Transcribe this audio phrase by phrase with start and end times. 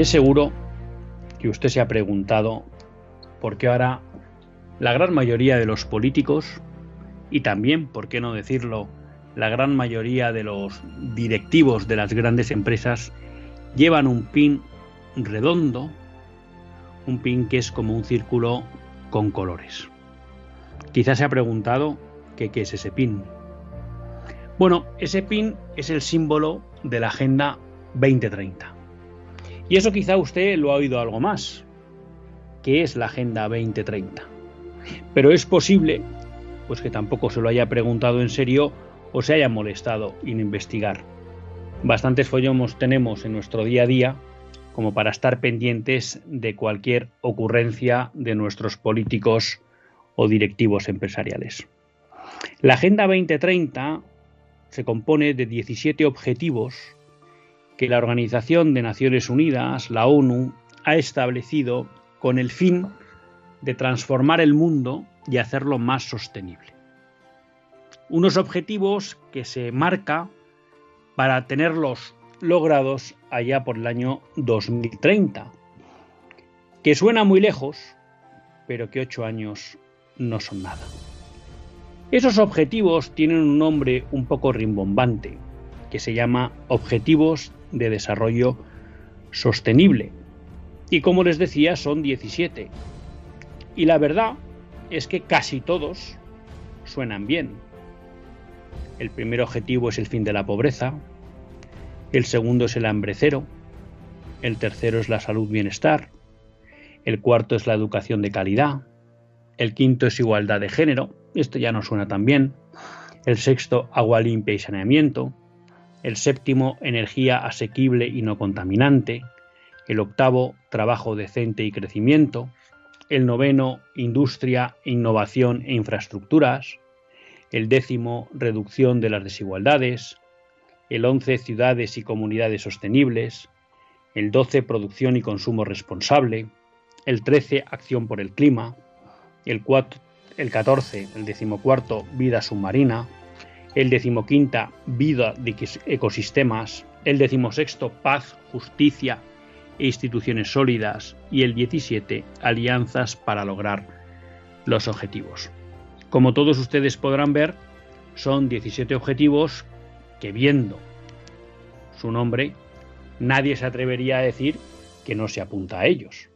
[0.00, 0.50] Es seguro
[1.38, 2.64] que usted se ha preguntado
[3.38, 4.00] por qué ahora
[4.78, 6.62] la gran mayoría de los políticos
[7.30, 8.88] y también, por qué no decirlo,
[9.36, 10.82] la gran mayoría de los
[11.14, 13.12] directivos de las grandes empresas
[13.76, 14.62] llevan un pin
[15.16, 15.90] redondo,
[17.06, 18.62] un pin que es como un círculo
[19.10, 19.86] con colores.
[20.92, 21.98] Quizás se ha preguntado
[22.36, 23.22] qué es ese pin.
[24.58, 27.58] Bueno, ese pin es el símbolo de la Agenda
[27.92, 28.79] 2030.
[29.70, 31.64] Y eso quizá usted lo ha oído algo más,
[32.62, 34.24] que es la Agenda 2030.
[35.14, 36.02] Pero es posible,
[36.66, 38.72] pues que tampoco se lo haya preguntado en serio
[39.12, 41.04] o se haya molestado en investigar.
[41.84, 44.16] Bastantes follomos tenemos en nuestro día a día
[44.74, 49.60] como para estar pendientes de cualquier ocurrencia de nuestros políticos
[50.16, 51.68] o directivos empresariales.
[52.60, 54.00] La Agenda 2030
[54.68, 56.96] se compone de 17 objetivos
[57.80, 60.52] que la Organización de Naciones Unidas, la ONU,
[60.84, 61.86] ha establecido
[62.18, 62.88] con el fin
[63.62, 66.74] de transformar el mundo y hacerlo más sostenible.
[68.10, 70.28] Unos objetivos que se marca
[71.16, 75.50] para tenerlos logrados allá por el año 2030,
[76.82, 77.78] que suena muy lejos,
[78.68, 79.78] pero que ocho años
[80.18, 80.86] no son nada.
[82.10, 85.38] Esos objetivos tienen un nombre un poco rimbombante,
[85.90, 88.56] que se llama Objetivos de Desarrollo
[89.30, 90.12] Sostenible.
[90.90, 92.68] Y como les decía, son 17.
[93.76, 94.34] Y la verdad
[94.90, 96.16] es que casi todos
[96.84, 97.50] suenan bien.
[98.98, 100.94] El primer objetivo es el fin de la pobreza,
[102.12, 103.44] el segundo es el hambre cero,
[104.42, 106.10] el tercero es la salud-bienestar,
[107.04, 108.82] el cuarto es la educación de calidad,
[109.56, 112.52] el quinto es igualdad de género, esto ya no suena tan bien,
[113.26, 115.32] el sexto agua limpia y saneamiento,
[116.02, 119.22] el séptimo, energía asequible y no contaminante,
[119.88, 122.50] el octavo, trabajo decente y crecimiento,
[123.08, 126.78] el noveno, industria, innovación e infraestructuras,
[127.50, 130.16] el décimo, reducción de las desigualdades,
[130.88, 133.48] el once, ciudades y comunidades sostenibles,
[134.14, 136.46] el doce, producción y consumo responsable,
[137.06, 138.76] el trece, acción por el clima,
[139.44, 139.62] el,
[140.36, 143.08] el catorce, el decimocuarto, vida submarina,
[143.74, 145.54] el decimoquinta vida de
[145.86, 149.18] ecosistemas, el decimosexto paz, justicia
[149.78, 153.86] e instituciones sólidas y el 17 alianzas para lograr
[154.66, 155.50] los objetivos.
[156.10, 157.54] Como todos ustedes podrán ver,
[158.14, 159.64] son 17 objetivos
[160.20, 160.78] que viendo
[161.96, 162.54] su nombre,
[163.18, 164.56] nadie se atrevería a decir
[165.04, 166.28] que no se apunta a ellos.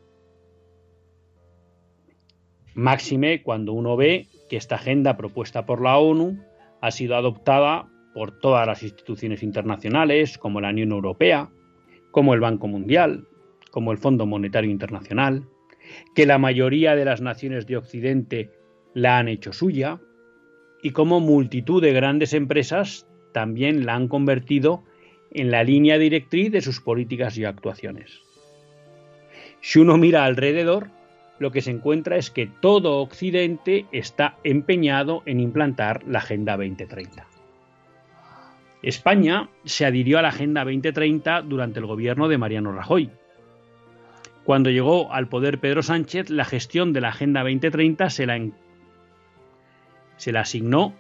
[2.75, 6.39] Máxime cuando uno ve que esta agenda propuesta por la ONU
[6.85, 11.49] ha sido adoptada por todas las instituciones internacionales, como la Unión Europea,
[12.11, 13.27] como el Banco Mundial,
[13.71, 15.49] como el Fondo Monetario Internacional,
[16.15, 18.51] que la mayoría de las naciones de Occidente
[18.93, 19.99] la han hecho suya,
[20.83, 24.85] y como multitud de grandes empresas también la han convertido
[25.31, 28.21] en la línea directriz de sus políticas y actuaciones.
[29.63, 30.91] Si uno mira alrededor,
[31.39, 37.27] lo que se encuentra es que todo Occidente está empeñado en implantar la Agenda 2030.
[38.83, 43.11] España se adhirió a la Agenda 2030 durante el gobierno de Mariano Rajoy.
[44.45, 48.47] Cuando llegó al poder Pedro Sánchez, la gestión de la Agenda 2030 se la,
[50.19, 50.95] se la asignó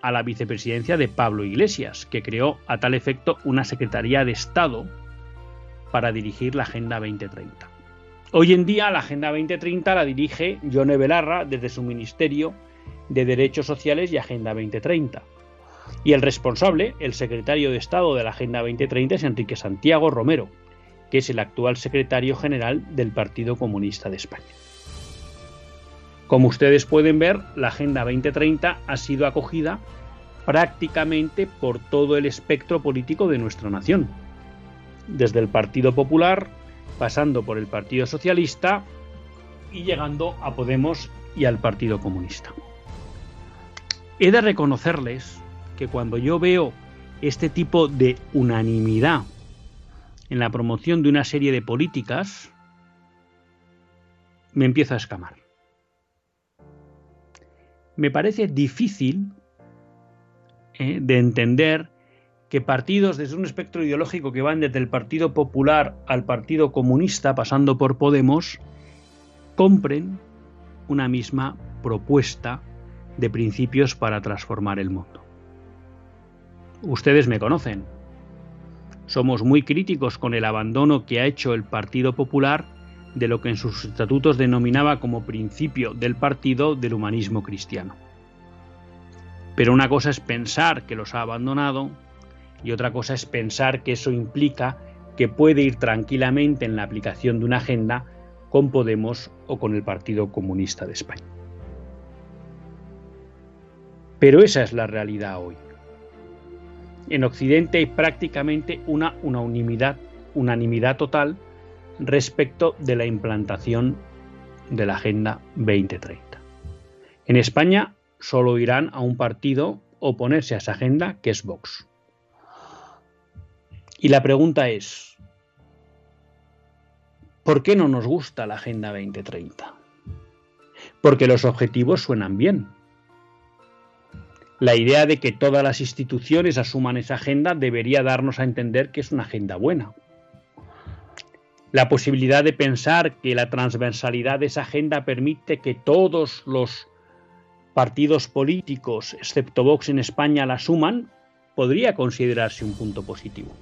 [0.00, 4.86] a la vicepresidencia de Pablo Iglesias, que creó a tal efecto una Secretaría de Estado
[5.90, 7.73] para dirigir la Agenda 2030.
[8.36, 12.52] Hoy en día la Agenda 2030 la dirige Yone Belarra desde su Ministerio
[13.08, 15.22] de Derechos Sociales y Agenda 2030.
[16.02, 20.48] Y el responsable, el secretario de Estado de la Agenda 2030 es Enrique Santiago Romero,
[21.12, 24.42] que es el actual secretario general del Partido Comunista de España.
[26.26, 29.78] Como ustedes pueden ver, la Agenda 2030 ha sido acogida
[30.44, 34.08] prácticamente por todo el espectro político de nuestra nación,
[35.06, 36.63] desde el Partido Popular
[36.98, 38.84] pasando por el Partido Socialista
[39.72, 42.52] y llegando a Podemos y al Partido Comunista.
[44.18, 45.40] He de reconocerles
[45.76, 46.72] que cuando yo veo
[47.20, 49.22] este tipo de unanimidad
[50.30, 52.52] en la promoción de una serie de políticas,
[54.52, 55.34] me empiezo a escamar.
[57.96, 59.32] Me parece difícil
[60.74, 61.90] eh, de entender
[62.54, 67.34] que partidos desde un espectro ideológico que van desde el Partido Popular al Partido Comunista,
[67.34, 68.60] pasando por Podemos,
[69.56, 70.20] compren
[70.86, 72.62] una misma propuesta
[73.16, 75.24] de principios para transformar el mundo.
[76.82, 77.82] Ustedes me conocen.
[79.06, 82.66] Somos muy críticos con el abandono que ha hecho el Partido Popular
[83.16, 87.96] de lo que en sus estatutos denominaba como principio del partido del humanismo cristiano.
[89.56, 91.90] Pero una cosa es pensar que los ha abandonado
[92.64, 94.78] y otra cosa es pensar que eso implica
[95.16, 98.06] que puede ir tranquilamente en la aplicación de una agenda
[98.50, 101.22] con Podemos o con el Partido Comunista de España.
[104.18, 105.56] Pero esa es la realidad hoy.
[107.10, 109.96] En Occidente hay prácticamente una unanimidad,
[110.34, 111.36] unanimidad total
[111.98, 113.96] respecto de la implantación
[114.70, 116.40] de la Agenda 2030.
[117.26, 121.88] En España solo irán a un partido oponerse a esa agenda, que es Vox.
[124.04, 125.16] Y la pregunta es,
[127.42, 129.72] ¿Por qué no nos gusta la Agenda 2030?
[131.00, 132.68] Porque los objetivos suenan bien.
[134.60, 139.00] La idea de que todas las instituciones asuman esa agenda debería darnos a entender que
[139.00, 139.94] es una agenda buena.
[141.72, 146.88] La posibilidad de pensar que la transversalidad de esa agenda permite que todos los
[147.72, 151.10] partidos políticos, excepto Vox en España, la asuman,
[151.54, 153.56] podría considerarse un punto positivo.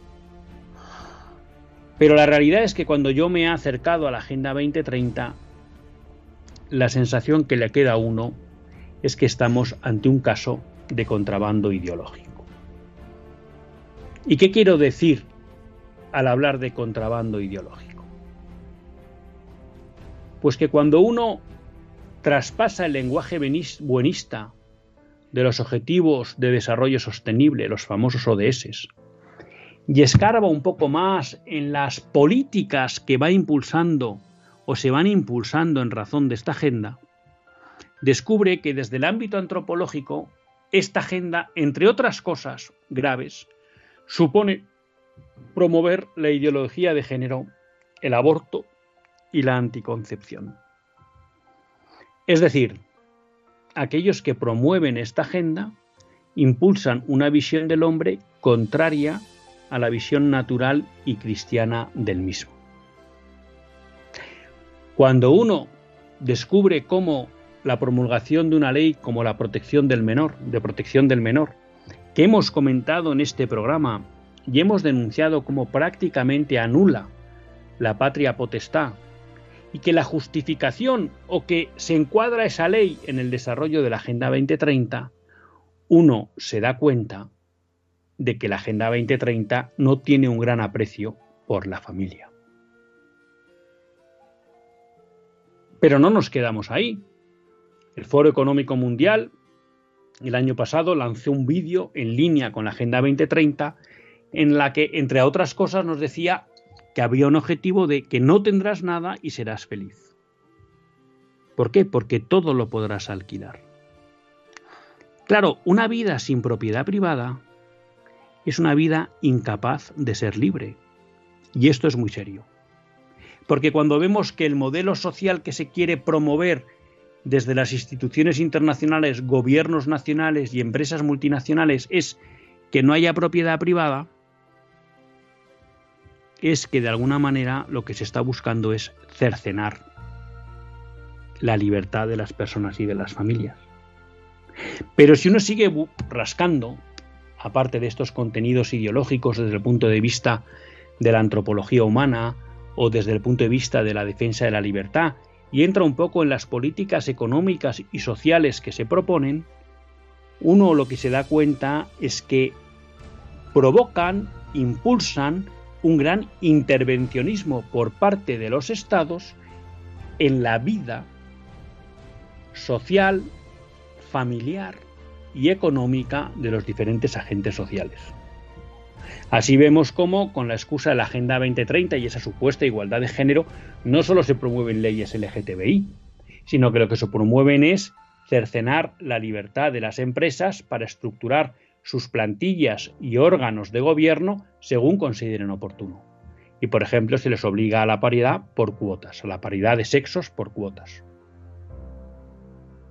[1.98, 5.34] Pero la realidad es que cuando yo me he acercado a la Agenda 2030,
[6.70, 8.32] la sensación que le queda a uno
[9.02, 12.44] es que estamos ante un caso de contrabando ideológico.
[14.26, 15.24] ¿Y qué quiero decir
[16.12, 18.04] al hablar de contrabando ideológico?
[20.40, 21.40] Pues que cuando uno
[22.22, 23.38] traspasa el lenguaje
[23.80, 24.52] buenista
[25.32, 28.88] de los objetivos de desarrollo sostenible, los famosos ODS,
[29.88, 34.20] y escarba un poco más en las políticas que va impulsando
[34.64, 36.98] o se van impulsando en razón de esta agenda,
[38.00, 40.28] descubre que desde el ámbito antropológico,
[40.70, 43.48] esta agenda, entre otras cosas graves,
[44.06, 44.64] supone
[45.54, 47.46] promover la ideología de género,
[48.00, 48.64] el aborto
[49.32, 50.56] y la anticoncepción.
[52.26, 52.80] Es decir,
[53.74, 55.72] aquellos que promueven esta agenda
[56.34, 59.20] impulsan una visión del hombre contraria
[59.72, 62.52] a la visión natural y cristiana del mismo.
[64.96, 65.66] Cuando uno
[66.20, 67.28] descubre cómo
[67.64, 71.54] la promulgación de una ley como la protección del menor, de protección del menor,
[72.14, 74.04] que hemos comentado en este programa
[74.46, 77.08] y hemos denunciado como prácticamente anula
[77.78, 78.92] la patria potestad
[79.72, 83.96] y que la justificación o que se encuadra esa ley en el desarrollo de la
[83.96, 85.12] Agenda 2030,
[85.88, 87.30] uno se da cuenta
[88.18, 91.16] de que la Agenda 2030 no tiene un gran aprecio
[91.46, 92.30] por la familia.
[95.80, 97.02] Pero no nos quedamos ahí.
[97.96, 99.32] El Foro Económico Mundial
[100.20, 103.76] el año pasado lanzó un vídeo en línea con la Agenda 2030
[104.32, 106.46] en la que, entre otras cosas, nos decía
[106.94, 110.16] que había un objetivo de que no tendrás nada y serás feliz.
[111.56, 111.84] ¿Por qué?
[111.84, 113.60] Porque todo lo podrás alquilar.
[115.26, 117.40] Claro, una vida sin propiedad privada
[118.44, 120.76] es una vida incapaz de ser libre.
[121.54, 122.44] Y esto es muy serio.
[123.46, 126.64] Porque cuando vemos que el modelo social que se quiere promover
[127.24, 132.18] desde las instituciones internacionales, gobiernos nacionales y empresas multinacionales es
[132.70, 134.08] que no haya propiedad privada,
[136.40, 139.92] es que de alguna manera lo que se está buscando es cercenar
[141.40, 143.56] la libertad de las personas y de las familias.
[144.96, 145.72] Pero si uno sigue
[146.08, 146.78] rascando
[147.42, 150.44] aparte de estos contenidos ideológicos desde el punto de vista
[151.00, 152.36] de la antropología humana
[152.76, 155.14] o desde el punto de vista de la defensa de la libertad,
[155.50, 159.44] y entra un poco en las políticas económicas y sociales que se proponen,
[160.40, 162.52] uno lo que se da cuenta es que
[163.52, 165.46] provocan, impulsan
[165.82, 169.34] un gran intervencionismo por parte de los estados
[170.18, 171.04] en la vida
[172.54, 173.22] social,
[174.10, 174.74] familiar
[175.34, 177.98] y económica de los diferentes agentes sociales.
[179.30, 183.08] Así vemos cómo, con la excusa de la Agenda 2030 y esa supuesta igualdad de
[183.08, 183.46] género,
[183.84, 185.86] no solo se promueven leyes LGTBI,
[186.44, 187.94] sino que lo que se promueven es
[188.28, 194.98] cercenar la libertad de las empresas para estructurar sus plantillas y órganos de gobierno según
[194.98, 196.04] consideren oportuno.
[196.60, 199.84] Y, por ejemplo, se les obliga a la paridad por cuotas, a la paridad de
[199.84, 201.02] sexos por cuotas.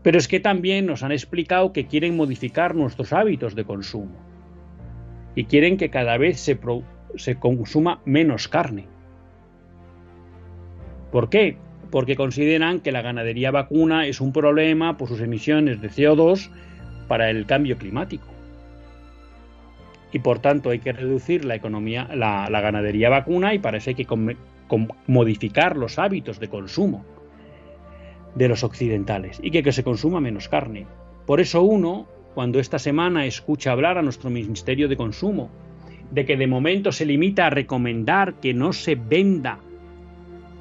[0.03, 4.15] Pero es que también nos han explicado que quieren modificar nuestros hábitos de consumo
[5.36, 6.60] y quieren que cada vez se,
[7.39, 8.88] consuma menos carne.
[11.12, 11.58] ¿Por qué?
[11.91, 16.50] Porque consideran que la ganadería vacuna es un problema por sus emisiones de CO2
[17.08, 18.27] para el cambio climático.
[20.13, 23.96] Y por tanto hay que reducir la economía, la, ganadería vacuna y para eso hay
[23.96, 24.08] que
[25.08, 27.05] modificar los hábitos de consumo
[28.36, 30.88] de los occidentales y que, se consuma menos carne.
[31.26, 35.50] Por eso uno, cuando esta semana escucha hablar a nuestro Ministerio de Consumo
[36.12, 39.60] de que de momento se limita a recomendar que no se venda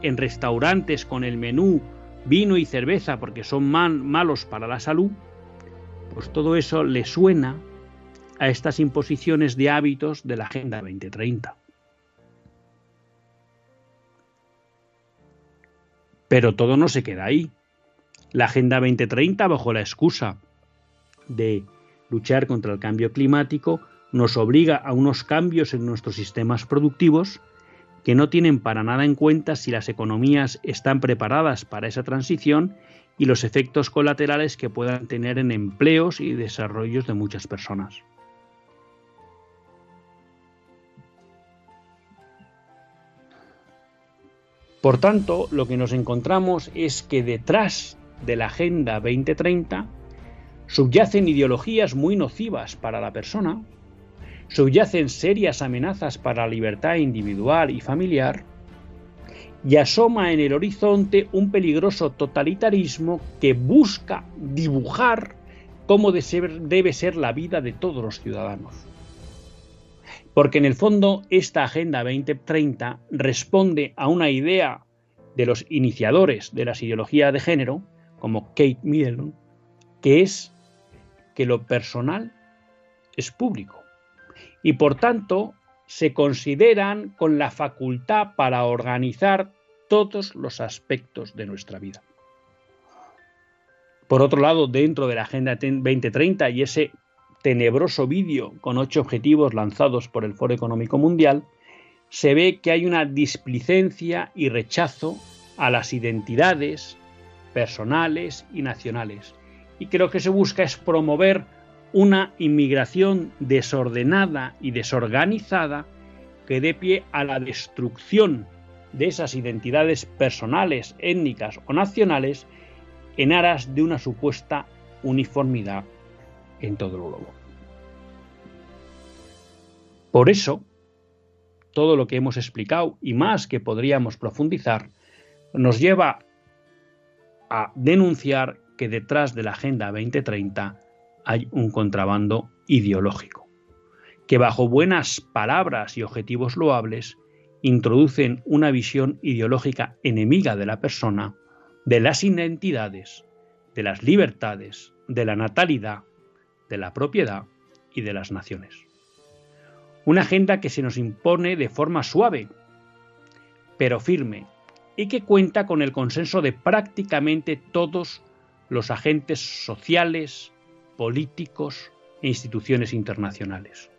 [0.02, 1.80] en restaurantes con el menú
[2.24, 5.10] vino y cerveza porque son malos para la salud,
[6.14, 7.56] pues todo eso le suena
[8.38, 11.56] a estas imposiciones de hábitos de la Agenda 2030.
[16.28, 17.50] Pero todo no se queda ahí.
[18.32, 20.36] La Agenda 2030, bajo la excusa
[21.26, 21.64] de
[22.10, 23.80] luchar contra el cambio climático,
[24.12, 27.40] nos obliga a unos cambios en nuestros sistemas productivos
[28.04, 32.76] que no tienen para nada en cuenta si las economías están preparadas para esa transición
[33.18, 38.02] y los efectos colaterales que puedan tener en empleos y desarrollos de muchas personas.
[44.80, 49.86] Por tanto, lo que nos encontramos es que detrás de la Agenda 2030
[50.66, 53.62] subyacen ideologías muy nocivas para la persona,
[54.48, 58.44] subyacen serias amenazas para la libertad individual y familiar,
[59.64, 65.36] y asoma en el horizonte un peligroso totalitarismo que busca dibujar
[65.86, 68.74] cómo debe ser la vida de todos los ciudadanos.
[70.34, 74.84] Porque en el fondo esta Agenda 2030 responde a una idea
[75.36, 77.82] de los iniciadores de las ideologías de género,
[78.20, 79.34] como Kate Middleton,
[80.00, 80.52] que es
[81.34, 82.32] que lo personal
[83.16, 83.82] es público
[84.62, 85.54] y por tanto
[85.86, 89.50] se consideran con la facultad para organizar
[89.88, 92.00] todos los aspectos de nuestra vida.
[94.06, 96.92] Por otro lado, dentro de la Agenda 2030 y ese
[97.42, 101.44] tenebroso vídeo con ocho objetivos lanzados por el Foro Económico Mundial,
[102.08, 105.16] se ve que hay una displicencia y rechazo
[105.56, 106.96] a las identidades,
[107.52, 109.34] personales y nacionales.
[109.78, 111.44] Y que lo que se busca es promover
[111.92, 115.86] una inmigración desordenada y desorganizada
[116.46, 118.46] que dé pie a la destrucción
[118.92, 122.46] de esas identidades personales, étnicas o nacionales
[123.16, 124.66] en aras de una supuesta
[125.02, 125.84] uniformidad
[126.60, 127.40] en todo el globo.
[130.10, 130.64] Por eso,
[131.72, 134.88] todo lo que hemos explicado y más que podríamos profundizar,
[135.52, 136.18] nos lleva
[137.50, 140.80] a denunciar que detrás de la Agenda 2030
[141.26, 143.48] hay un contrabando ideológico,
[144.26, 147.18] que bajo buenas palabras y objetivos loables
[147.62, 151.34] introducen una visión ideológica enemiga de la persona,
[151.84, 153.24] de las identidades,
[153.74, 156.04] de las libertades, de la natalidad,
[156.68, 157.44] de la propiedad
[157.94, 158.86] y de las naciones.
[160.04, 162.48] Una agenda que se nos impone de forma suave,
[163.76, 164.46] pero firme,
[165.00, 168.20] y que cuenta con el consenso de prácticamente todos
[168.68, 170.52] los agentes sociales,
[170.98, 171.90] políticos
[172.20, 173.90] e instituciones internacionales,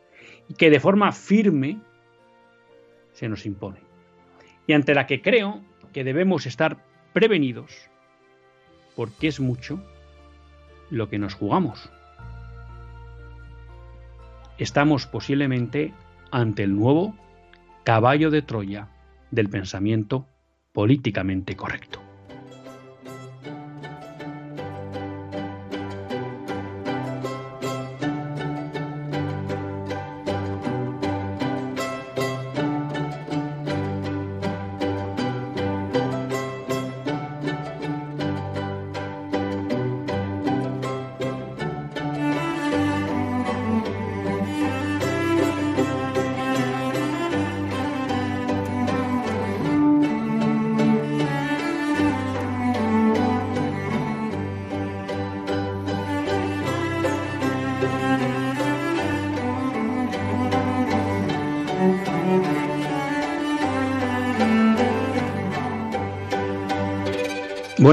[0.48, 1.80] y que de forma firme
[3.14, 3.80] se nos impone,
[4.68, 7.90] y ante la que creo que debemos estar prevenidos,
[8.96, 9.84] porque es mucho
[10.92, 11.90] lo que nos jugamos.
[14.60, 15.96] Estamos posiblemente
[16.30, 17.16] ante el nuevo
[17.84, 18.88] caballo de Troya
[19.32, 20.28] del pensamiento
[20.72, 22.11] políticamente correcto.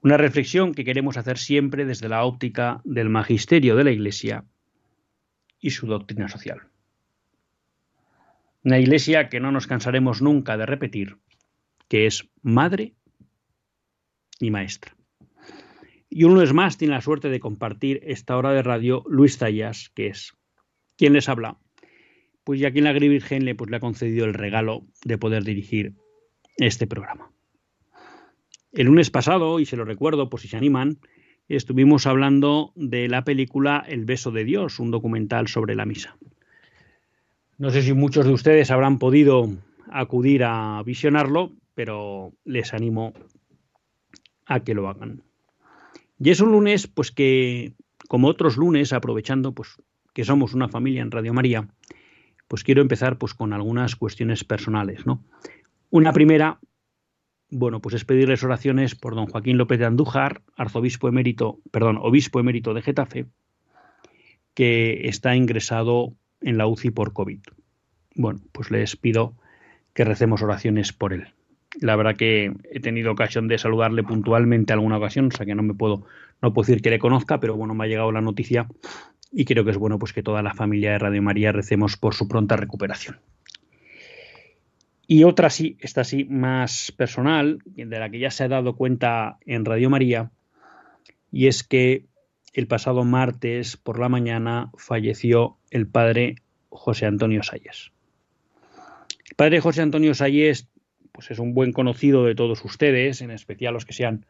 [0.00, 4.44] Una reflexión que queremos hacer siempre desde la óptica del magisterio de la Iglesia
[5.60, 6.68] y su doctrina social.
[8.62, 11.16] Una Iglesia que no nos cansaremos nunca de repetir,
[11.88, 12.94] que es madre
[14.38, 14.94] y maestra.
[16.08, 19.90] Y uno es más tiene la suerte de compartir esta hora de radio Luis Tallas,
[19.94, 20.32] que es
[20.96, 21.58] quien les habla.
[22.44, 25.94] Pues ya quien la Virgen le, pues, le ha concedido el regalo de poder dirigir
[26.56, 27.30] este programa.
[28.72, 30.98] El lunes pasado, y se lo recuerdo por si se animan,
[31.48, 36.16] estuvimos hablando de la película El beso de Dios, un documental sobre la misa.
[37.56, 39.48] No sé si muchos de ustedes habrán podido
[39.90, 43.14] acudir a visionarlo, pero les animo
[44.46, 45.22] a que lo hagan.
[46.20, 47.74] Y es un lunes, pues que,
[48.08, 49.76] como otros lunes, aprovechando pues
[50.12, 51.68] que somos una familia en Radio María,
[52.48, 55.22] pues quiero empezar pues con algunas cuestiones personales, ¿no?
[55.90, 56.58] Una primera
[57.50, 62.40] bueno, pues es pedirles oraciones por don Joaquín López de Andújar, arzobispo emérito, perdón, obispo
[62.40, 63.26] emérito de Getafe,
[64.54, 67.40] que está ingresado en la UCI por COVID.
[68.14, 69.34] Bueno, pues les pido
[69.94, 71.28] que recemos oraciones por él.
[71.80, 75.62] La verdad que he tenido ocasión de saludarle puntualmente alguna ocasión, o sea que no
[75.62, 76.04] me puedo,
[76.42, 78.68] no puedo decir que le conozca, pero bueno, me ha llegado la noticia
[79.30, 82.14] y creo que es bueno pues que toda la familia de Radio María recemos por
[82.14, 83.18] su pronta recuperación.
[85.10, 89.38] Y otra sí, esta sí más personal, de la que ya se ha dado cuenta
[89.46, 90.30] en Radio María,
[91.32, 92.04] y es que
[92.52, 96.36] el pasado martes por la mañana falleció el padre
[96.68, 97.90] José Antonio Salles.
[99.30, 100.68] El padre José Antonio Salles
[101.10, 104.26] pues es un buen conocido de todos ustedes, en especial los que sean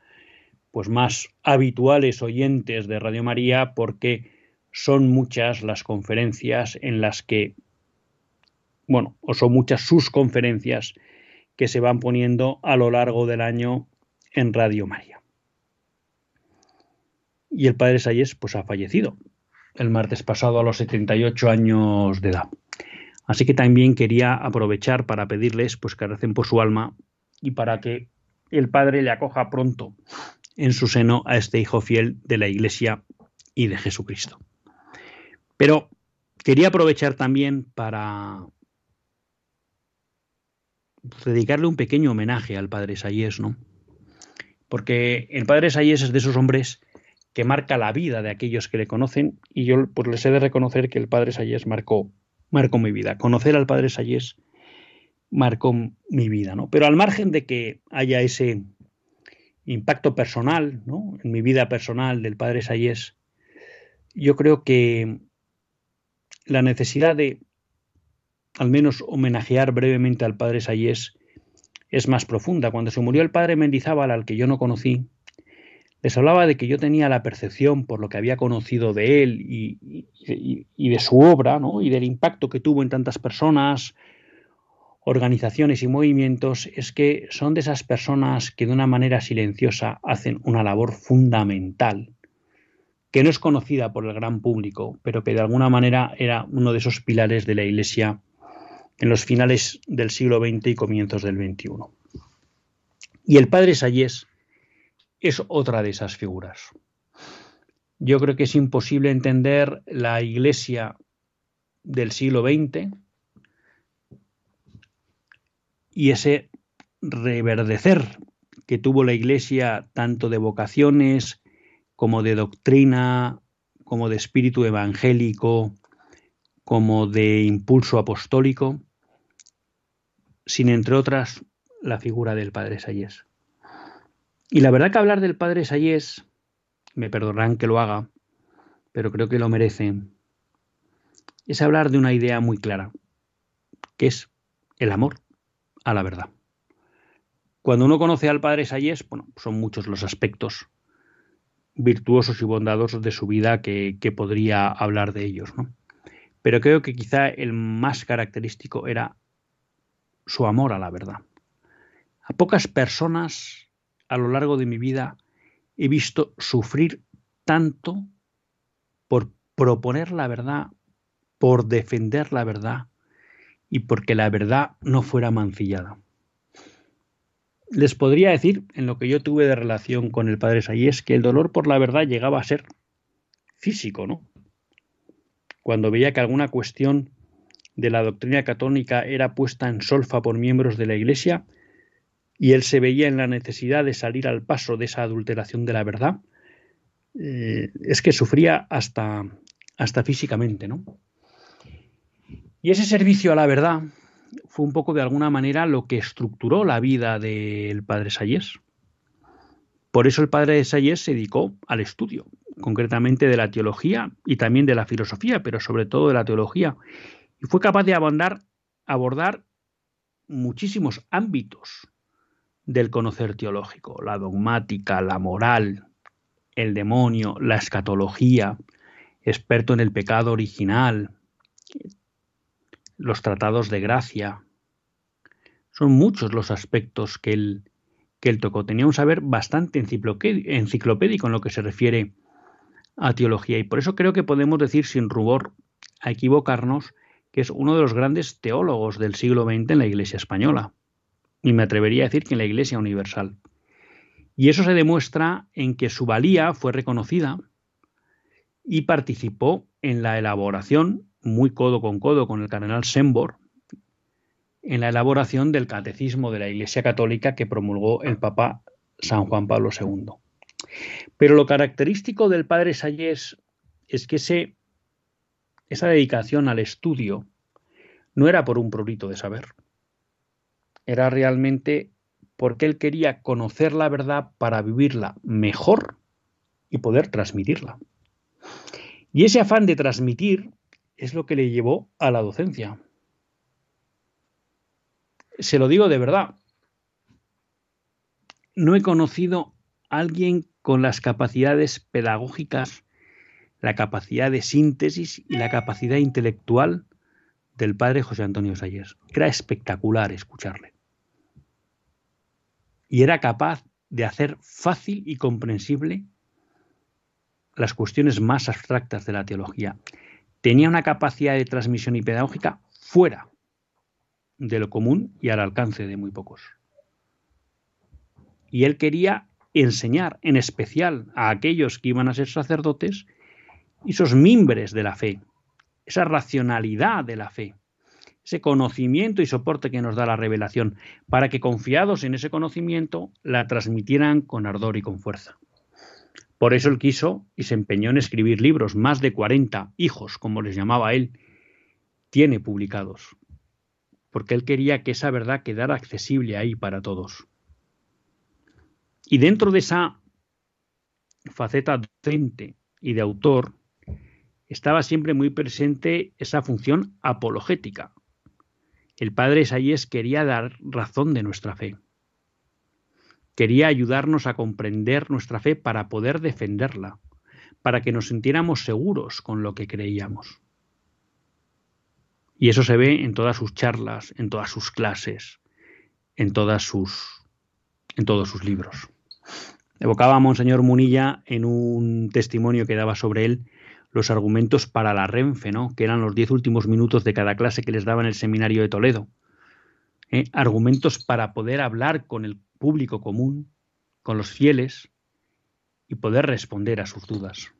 [0.71, 4.31] pues más habituales oyentes de Radio María, porque
[4.71, 7.57] son muchas las conferencias en las que
[8.89, 10.95] bueno, o son muchas sus conferencias
[11.57, 13.87] que se van poniendo a lo largo del año
[14.33, 15.21] en Radio María.
[17.51, 19.17] Y el padre Salles pues ha fallecido
[19.75, 22.49] el martes pasado a los 78 años de edad.
[23.27, 26.97] Así que también quería aprovechar para pedirles pues que recen por su alma
[27.41, 28.09] y para que
[28.51, 29.95] el Padre le acoja pronto
[30.57, 33.05] en su seno a este hijo fiel de la Iglesia
[33.55, 34.41] y de Jesucristo.
[35.57, 35.91] Pero
[36.43, 38.47] quería aprovechar también para
[41.25, 43.57] dedicarle un pequeño homenaje al padre Sayés, ¿no?
[44.69, 46.81] Porque el padre Sayés es de esos hombres
[47.33, 50.41] que marca la vida de aquellos que le conocen y yo pues les he de
[50.41, 52.11] reconocer que el padre Sayés marcó,
[52.51, 53.17] marcó mi vida.
[53.19, 54.37] Conocer al padre Sayés
[55.31, 56.69] marcó mi vida, ¿no?
[56.71, 58.63] Pero al margen de que haya ese
[59.65, 61.19] impacto personal, ¿no?
[61.23, 63.17] En mi vida personal del padre Sayés,
[64.15, 65.21] yo creo que
[66.47, 67.41] la necesidad de
[68.59, 71.15] al menos homenajear brevemente al padre Sayés
[71.91, 72.71] es más profunda.
[72.71, 75.07] Cuando se murió el padre Mendizábal, al que yo no conocí,
[76.03, 79.41] les hablaba de que yo tenía la percepción, por lo que había conocido de él
[79.41, 81.83] y, de su obra, ¿no?
[81.83, 83.95] y del impacto que tuvo en tantas personas,
[85.01, 90.41] organizaciones y movimientos, es que son de esas personas que de una manera silenciosa hacen
[90.45, 92.11] una labor fundamental,
[93.11, 96.73] que no es conocida por el gran público, pero que de alguna manera era uno
[96.73, 98.21] de esos pilares de la Iglesia
[98.99, 101.69] en los finales del siglo XX y comienzos del XXI.
[103.25, 104.27] Y el padre Sayés
[105.21, 106.71] es otra de esas figuras.
[107.99, 110.97] Yo creo que es imposible entender la iglesia
[111.83, 112.89] del siglo XX
[115.93, 116.49] y ese
[117.01, 118.19] reverdecer
[118.67, 121.41] que tuvo la iglesia tanto de vocaciones
[121.97, 123.41] como de doctrina,
[123.85, 125.75] como de espíritu evangélico,
[126.63, 128.81] como de impulso apostólico,
[130.49, 131.45] sin entre otras
[131.83, 133.27] la figura del padre Sayés.
[134.51, 136.25] Y la verdad que hablar del padre Sayés,
[136.95, 138.09] me perdonarán que lo haga,
[138.93, 140.15] pero creo que lo merecen,
[141.47, 142.91] es hablar de una idea muy clara,
[143.99, 144.31] que es
[144.79, 145.21] el amor
[145.85, 146.31] a la verdad.
[147.61, 150.69] Cuando uno conoce al padre Sayés, bueno, son muchos los aspectos
[151.75, 155.75] virtuosos y bondadosos de su vida que, que podría hablar de ellos, ¿no?
[156.41, 159.17] Pero creo que quizá el más característico era
[160.29, 161.23] su amor a la verdad.
[162.23, 163.69] A pocas personas
[164.09, 165.17] a lo largo de mi vida
[165.77, 167.03] he visto sufrir
[167.45, 168.07] tanto
[169.09, 170.67] por proponer la verdad,
[171.39, 172.89] por defender la verdad
[173.71, 175.99] y porque la verdad no fuera mancillada.
[177.71, 181.15] Les podría decir, en lo que yo tuve de relación con el padre Sayés, que
[181.15, 182.65] el dolor por la verdad llegaba a ser
[183.57, 184.27] físico, ¿no?
[185.63, 187.11] Cuando veía que alguna cuestión
[187.79, 191.45] de la doctrina católica era puesta en solfa por miembros de la Iglesia
[192.37, 195.73] y él se veía en la necesidad de salir al paso de esa adulteración de
[195.73, 196.17] la verdad,
[197.19, 199.25] eh, es que sufría hasta,
[199.77, 200.85] hasta físicamente, ¿no?
[202.63, 203.83] Y ese servicio a la verdad
[204.49, 208.59] fue un poco de alguna manera lo que estructuró la vida del padre Sayés.
[209.93, 212.27] Por eso el padre Sayés se dedicó al estudio,
[212.61, 216.77] concretamente de la teología y también de la filosofía, pero sobre todo de la teología,
[217.41, 218.43] y fue capaz de abordar,
[218.87, 219.45] abordar
[220.27, 221.89] muchísimos ámbitos
[222.65, 225.87] del conocer teológico, la dogmática, la moral,
[226.55, 228.59] el demonio, la escatología,
[229.23, 231.13] experto en el pecado original,
[232.97, 234.45] los tratados de gracia.
[235.71, 237.71] Son muchos los aspectos que él,
[238.21, 238.67] que él tocó.
[238.67, 242.13] Tenía un saber bastante enciclopédico en lo que se refiere
[242.97, 245.53] a teología y por eso creo que podemos decir sin rubor
[246.01, 246.95] a equivocarnos
[247.31, 250.73] que es uno de los grandes teólogos del siglo XX en la Iglesia española.
[251.43, 253.37] Y me atrevería a decir que en la Iglesia universal.
[254.37, 257.39] Y eso se demuestra en que su valía fue reconocida
[258.65, 263.39] y participó en la elaboración, muy codo con codo con el cardenal Sembor,
[264.63, 268.63] en la elaboración del catecismo de la Iglesia Católica que promulgó el Papa
[268.99, 270.07] San Juan Pablo II.
[271.17, 273.39] Pero lo característico del padre Sayés
[273.87, 274.58] es que ese
[275.69, 277.27] esa dedicación al estudio
[278.15, 279.55] no era por un prurito de saber,
[280.87, 281.93] era realmente
[282.37, 285.99] porque él quería conocer la verdad para vivirla mejor
[286.71, 287.79] y poder transmitirla.
[289.13, 290.53] Y ese afán de transmitir
[290.97, 292.81] es lo que le llevó a la docencia.
[295.39, 296.37] Se lo digo de verdad.
[298.55, 299.55] No he conocido
[299.91, 302.85] a alguien con las capacidades pedagógicas
[303.61, 306.85] la capacidad de síntesis y la capacidad intelectual
[307.57, 308.97] del padre José Antonio Sayers.
[309.13, 310.75] Era espectacular escucharle.
[312.89, 316.05] Y era capaz de hacer fácil y comprensible
[317.57, 319.77] las cuestiones más abstractas de la teología.
[320.41, 323.29] Tenía una capacidad de transmisión y pedagógica fuera
[324.39, 326.43] de lo común y al alcance de muy pocos.
[328.51, 333.07] Y él quería enseñar en especial a aquellos que iban a ser sacerdotes
[333.87, 335.21] esos mimbres de la fe,
[335.87, 337.55] esa racionalidad de la fe,
[338.25, 340.77] ese conocimiento y soporte que nos da la revelación,
[341.09, 345.39] para que confiados en ese conocimiento la transmitieran con ardor y con fuerza.
[346.37, 350.43] Por eso él quiso y se empeñó en escribir libros, más de 40 hijos, como
[350.43, 351.19] les llamaba él,
[352.11, 353.17] tiene publicados,
[354.11, 357.27] porque él quería que esa verdad quedara accesible ahí para todos.
[359.07, 360.01] Y dentro de esa
[361.33, 363.58] faceta docente y de autor,
[364.49, 367.93] estaba siempre muy presente esa función apologética.
[368.97, 371.77] El padre Sayes quería dar razón de nuestra fe.
[373.35, 376.99] Quería ayudarnos a comprender nuestra fe para poder defenderla,
[377.63, 380.41] para que nos sintiéramos seguros con lo que creíamos.
[382.37, 385.41] Y eso se ve en todas sus charlas, en todas sus clases,
[386.17, 387.19] en todas sus
[387.97, 388.89] en todos sus libros.
[389.81, 393.51] Evocaba a Monseñor Munilla en un testimonio que daba sobre él
[393.91, 395.75] los argumentos para la Renfe, ¿no?
[395.75, 398.63] que eran los diez últimos minutos de cada clase que les daba en el seminario
[398.63, 399.09] de Toledo.
[400.11, 400.25] ¿eh?
[400.33, 403.51] Argumentos para poder hablar con el público común,
[404.03, 404.91] con los fieles,
[405.89, 407.53] y poder responder a sus dudas.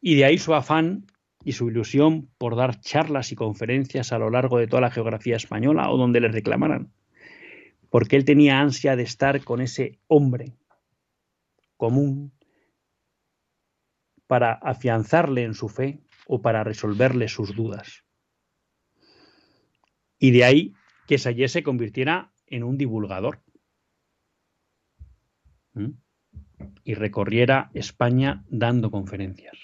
[0.00, 1.06] Y de ahí su afán
[1.44, 5.36] y su ilusión por dar charlas y conferencias a lo largo de toda la geografía
[5.36, 6.90] española o donde les reclamaran,
[7.90, 10.54] porque él tenía ansia de estar con ese hombre
[11.76, 12.32] común
[14.32, 18.02] para afianzarle en su fe o para resolverle sus dudas.
[20.18, 20.72] Y de ahí
[21.06, 23.42] que Sayé se convirtiera en un divulgador
[26.82, 29.58] y recorriera España dando conferencias.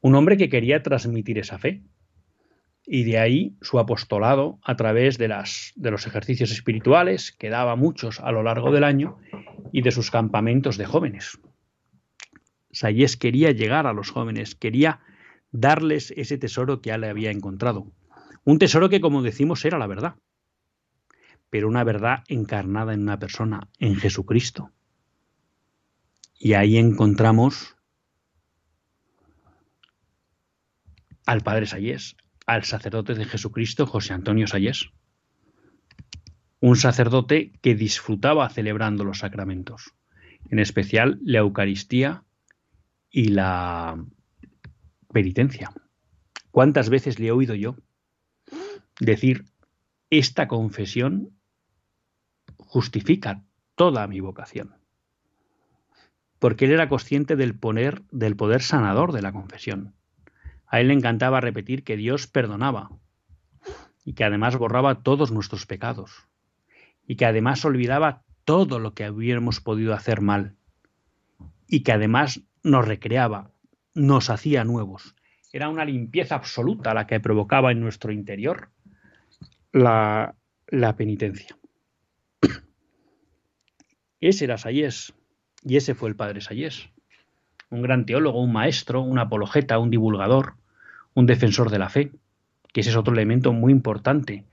[0.00, 1.82] Un hombre que quería transmitir esa fe.
[2.86, 7.74] Y de ahí su apostolado a través de, las, de los ejercicios espirituales, que daba
[7.74, 9.18] muchos a lo largo del año,
[9.72, 11.40] y de sus campamentos de jóvenes.
[12.72, 15.00] Sayes quería llegar a los jóvenes, quería
[15.50, 17.92] darles ese tesoro que ya le había encontrado.
[18.44, 20.16] Un tesoro que, como decimos, era la verdad,
[21.50, 24.72] pero una verdad encarnada en una persona, en Jesucristo.
[26.38, 27.76] Y ahí encontramos
[31.26, 34.90] al padre Sayés, al sacerdote de Jesucristo, José Antonio Sayés.
[36.58, 39.94] Un sacerdote que disfrutaba celebrando los sacramentos,
[40.48, 42.24] en especial la Eucaristía
[43.12, 44.02] y la
[45.12, 45.70] penitencia.
[46.50, 47.76] ¿Cuántas veces le he oído yo
[48.98, 49.44] decir,
[50.10, 51.30] esta confesión
[52.56, 53.44] justifica
[53.74, 54.74] toda mi vocación?
[56.38, 59.94] Porque él era consciente del poder, del poder sanador de la confesión.
[60.66, 62.90] A él le encantaba repetir que Dios perdonaba
[64.04, 66.26] y que además borraba todos nuestros pecados
[67.06, 70.56] y que además olvidaba todo lo que hubiéramos podido hacer mal
[71.68, 73.50] y que además nos recreaba,
[73.94, 75.14] nos hacía nuevos.
[75.52, 78.70] Era una limpieza absoluta la que provocaba en nuestro interior
[79.72, 80.34] la,
[80.68, 81.58] la penitencia.
[84.20, 85.12] Ese era Sayés
[85.64, 86.88] y ese fue el padre Sayés.
[87.70, 90.56] Un gran teólogo, un maestro, un apologeta, un divulgador,
[91.14, 92.12] un defensor de la fe,
[92.72, 94.44] que ese es otro elemento muy importante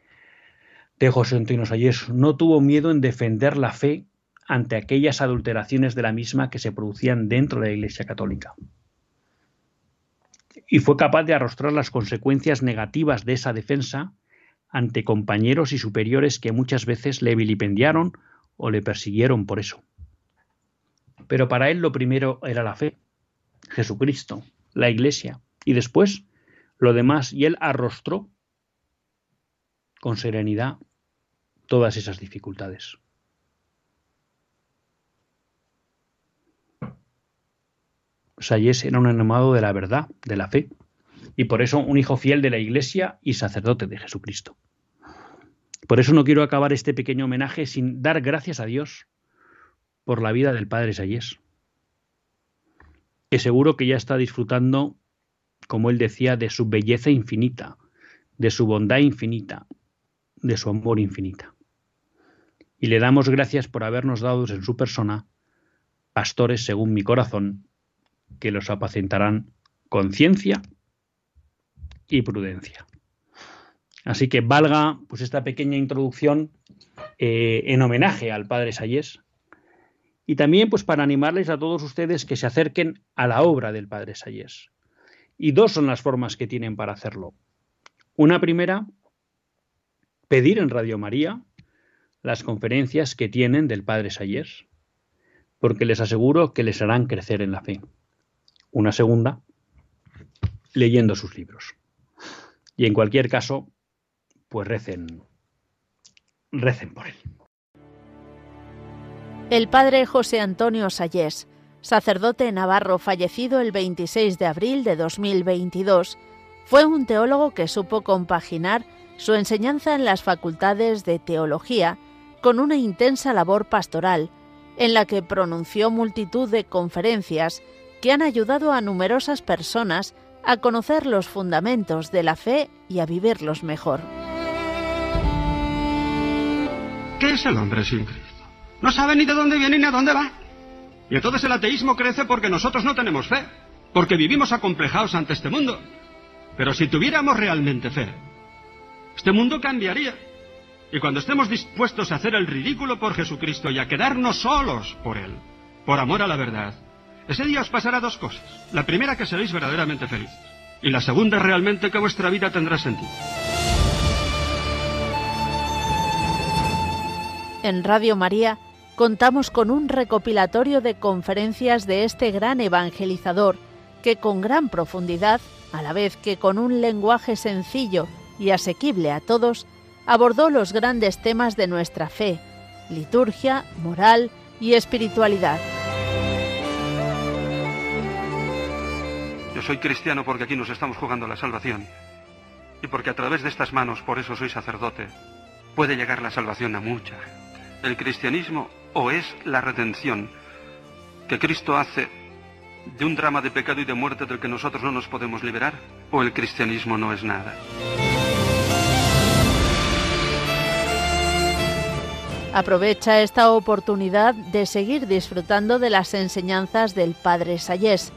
[1.00, 2.10] de José Antonio Sayés.
[2.10, 4.06] No tuvo miedo en defender la fe
[4.50, 8.56] ante aquellas adulteraciones de la misma que se producían dentro de la Iglesia Católica.
[10.68, 14.12] Y fue capaz de arrostrar las consecuencias negativas de esa defensa
[14.68, 18.14] ante compañeros y superiores que muchas veces le vilipendiaron
[18.58, 19.84] o le persiguieron por eso.
[21.28, 22.98] Pero para él lo primero era la fe,
[23.70, 26.24] Jesucristo, la Iglesia, y después
[26.80, 28.32] lo demás, y él arrostró
[30.02, 30.78] con serenidad
[31.68, 32.98] todas esas dificultades.
[38.40, 40.70] Sayes era un enamorado de la verdad, de la fe,
[41.36, 44.58] y por eso un hijo fiel de la Iglesia y sacerdote de Jesucristo.
[45.88, 49.08] Por eso no quiero acabar este pequeño homenaje sin dar gracias a Dios
[50.04, 51.40] por la vida del Padre Sayes,
[53.30, 54.98] que seguro que ya está disfrutando,
[55.68, 57.78] como él decía, de su belleza infinita,
[58.38, 59.68] de su bondad infinita,
[60.36, 61.56] de su amor infinita.
[62.80, 65.28] Y le damos gracias por habernos dado en su persona
[66.14, 67.69] pastores según mi corazón,
[68.40, 69.52] que los apacentarán
[69.90, 70.62] con ciencia
[72.08, 72.86] y prudencia.
[74.06, 76.52] Así que valga pues esta pequeña introducción
[77.18, 79.20] eh, en homenaje al padre Sayés
[80.26, 83.88] y también pues para animarles a todos ustedes que se acerquen a la obra del
[83.88, 84.70] padre Sayés.
[85.38, 87.34] Y dos son las formas que tienen para hacerlo.
[88.16, 88.86] Una primera,
[90.28, 91.42] pedir en Radio María
[92.22, 94.66] las conferencias que tienen del padre Sayés,
[95.60, 97.82] porque les aseguro que les harán crecer en la fe
[98.72, 99.42] una segunda
[100.74, 101.76] leyendo sus libros.
[102.76, 103.68] Y en cualquier caso,
[104.48, 105.24] pues recen,
[106.52, 107.16] recen por él.
[109.50, 111.48] El padre José Antonio Sayés,
[111.82, 116.18] sacerdote navarro fallecido el 26 de abril de 2022,
[116.66, 118.86] fue un teólogo que supo compaginar
[119.18, 121.98] su enseñanza en las facultades de teología
[122.42, 124.30] con una intensa labor pastoral,
[124.78, 127.62] en la que pronunció multitud de conferencias
[128.02, 133.06] que han ayudado a numerosas personas a conocer los fundamentos de la fe y a
[133.06, 134.02] vivirlos mejor.
[137.20, 138.44] ¿Qué es el hombre sin Cristo?
[138.82, 140.32] No sabe ni de dónde viene ni a dónde va.
[141.10, 143.46] Y entonces el ateísmo crece porque nosotros no tenemos fe,
[143.94, 145.80] porque vivimos acomplejados ante este mundo.
[146.56, 148.08] Pero si tuviéramos realmente fe,
[149.18, 150.16] este mundo cambiaría.
[150.92, 155.18] Y cuando estemos dispuestos a hacer el ridículo por Jesucristo y a quedarnos solos por
[155.18, 155.36] Él,
[155.86, 156.74] por amor a la verdad,
[157.30, 158.42] ese día os pasará dos cosas.
[158.74, 160.36] La primera que seréis verdaderamente felices.
[160.82, 163.10] Y la segunda realmente que vuestra vida tendrá sentido.
[167.62, 168.58] En Radio María
[168.96, 173.58] contamos con un recopilatorio de conferencias de este gran evangelizador
[174.02, 175.40] que con gran profundidad,
[175.72, 178.08] a la vez que con un lenguaje sencillo
[178.40, 179.68] y asequible a todos,
[180.08, 182.40] abordó los grandes temas de nuestra fe,
[182.90, 185.60] liturgia, moral y espiritualidad.
[189.60, 191.86] Yo soy cristiano porque aquí nos estamos jugando la salvación.
[192.82, 195.08] Y porque a través de estas manos, por eso soy sacerdote,
[195.76, 197.16] puede llegar la salvación a mucha.
[197.84, 200.30] El cristianismo o es la redención
[201.28, 202.08] que Cristo hace
[202.98, 205.74] de un drama de pecado y de muerte del que nosotros no nos podemos liberar,
[206.10, 207.54] o el cristianismo no es nada.
[212.54, 218.14] Aprovecha esta oportunidad de seguir disfrutando de las enseñanzas del Padre Sayés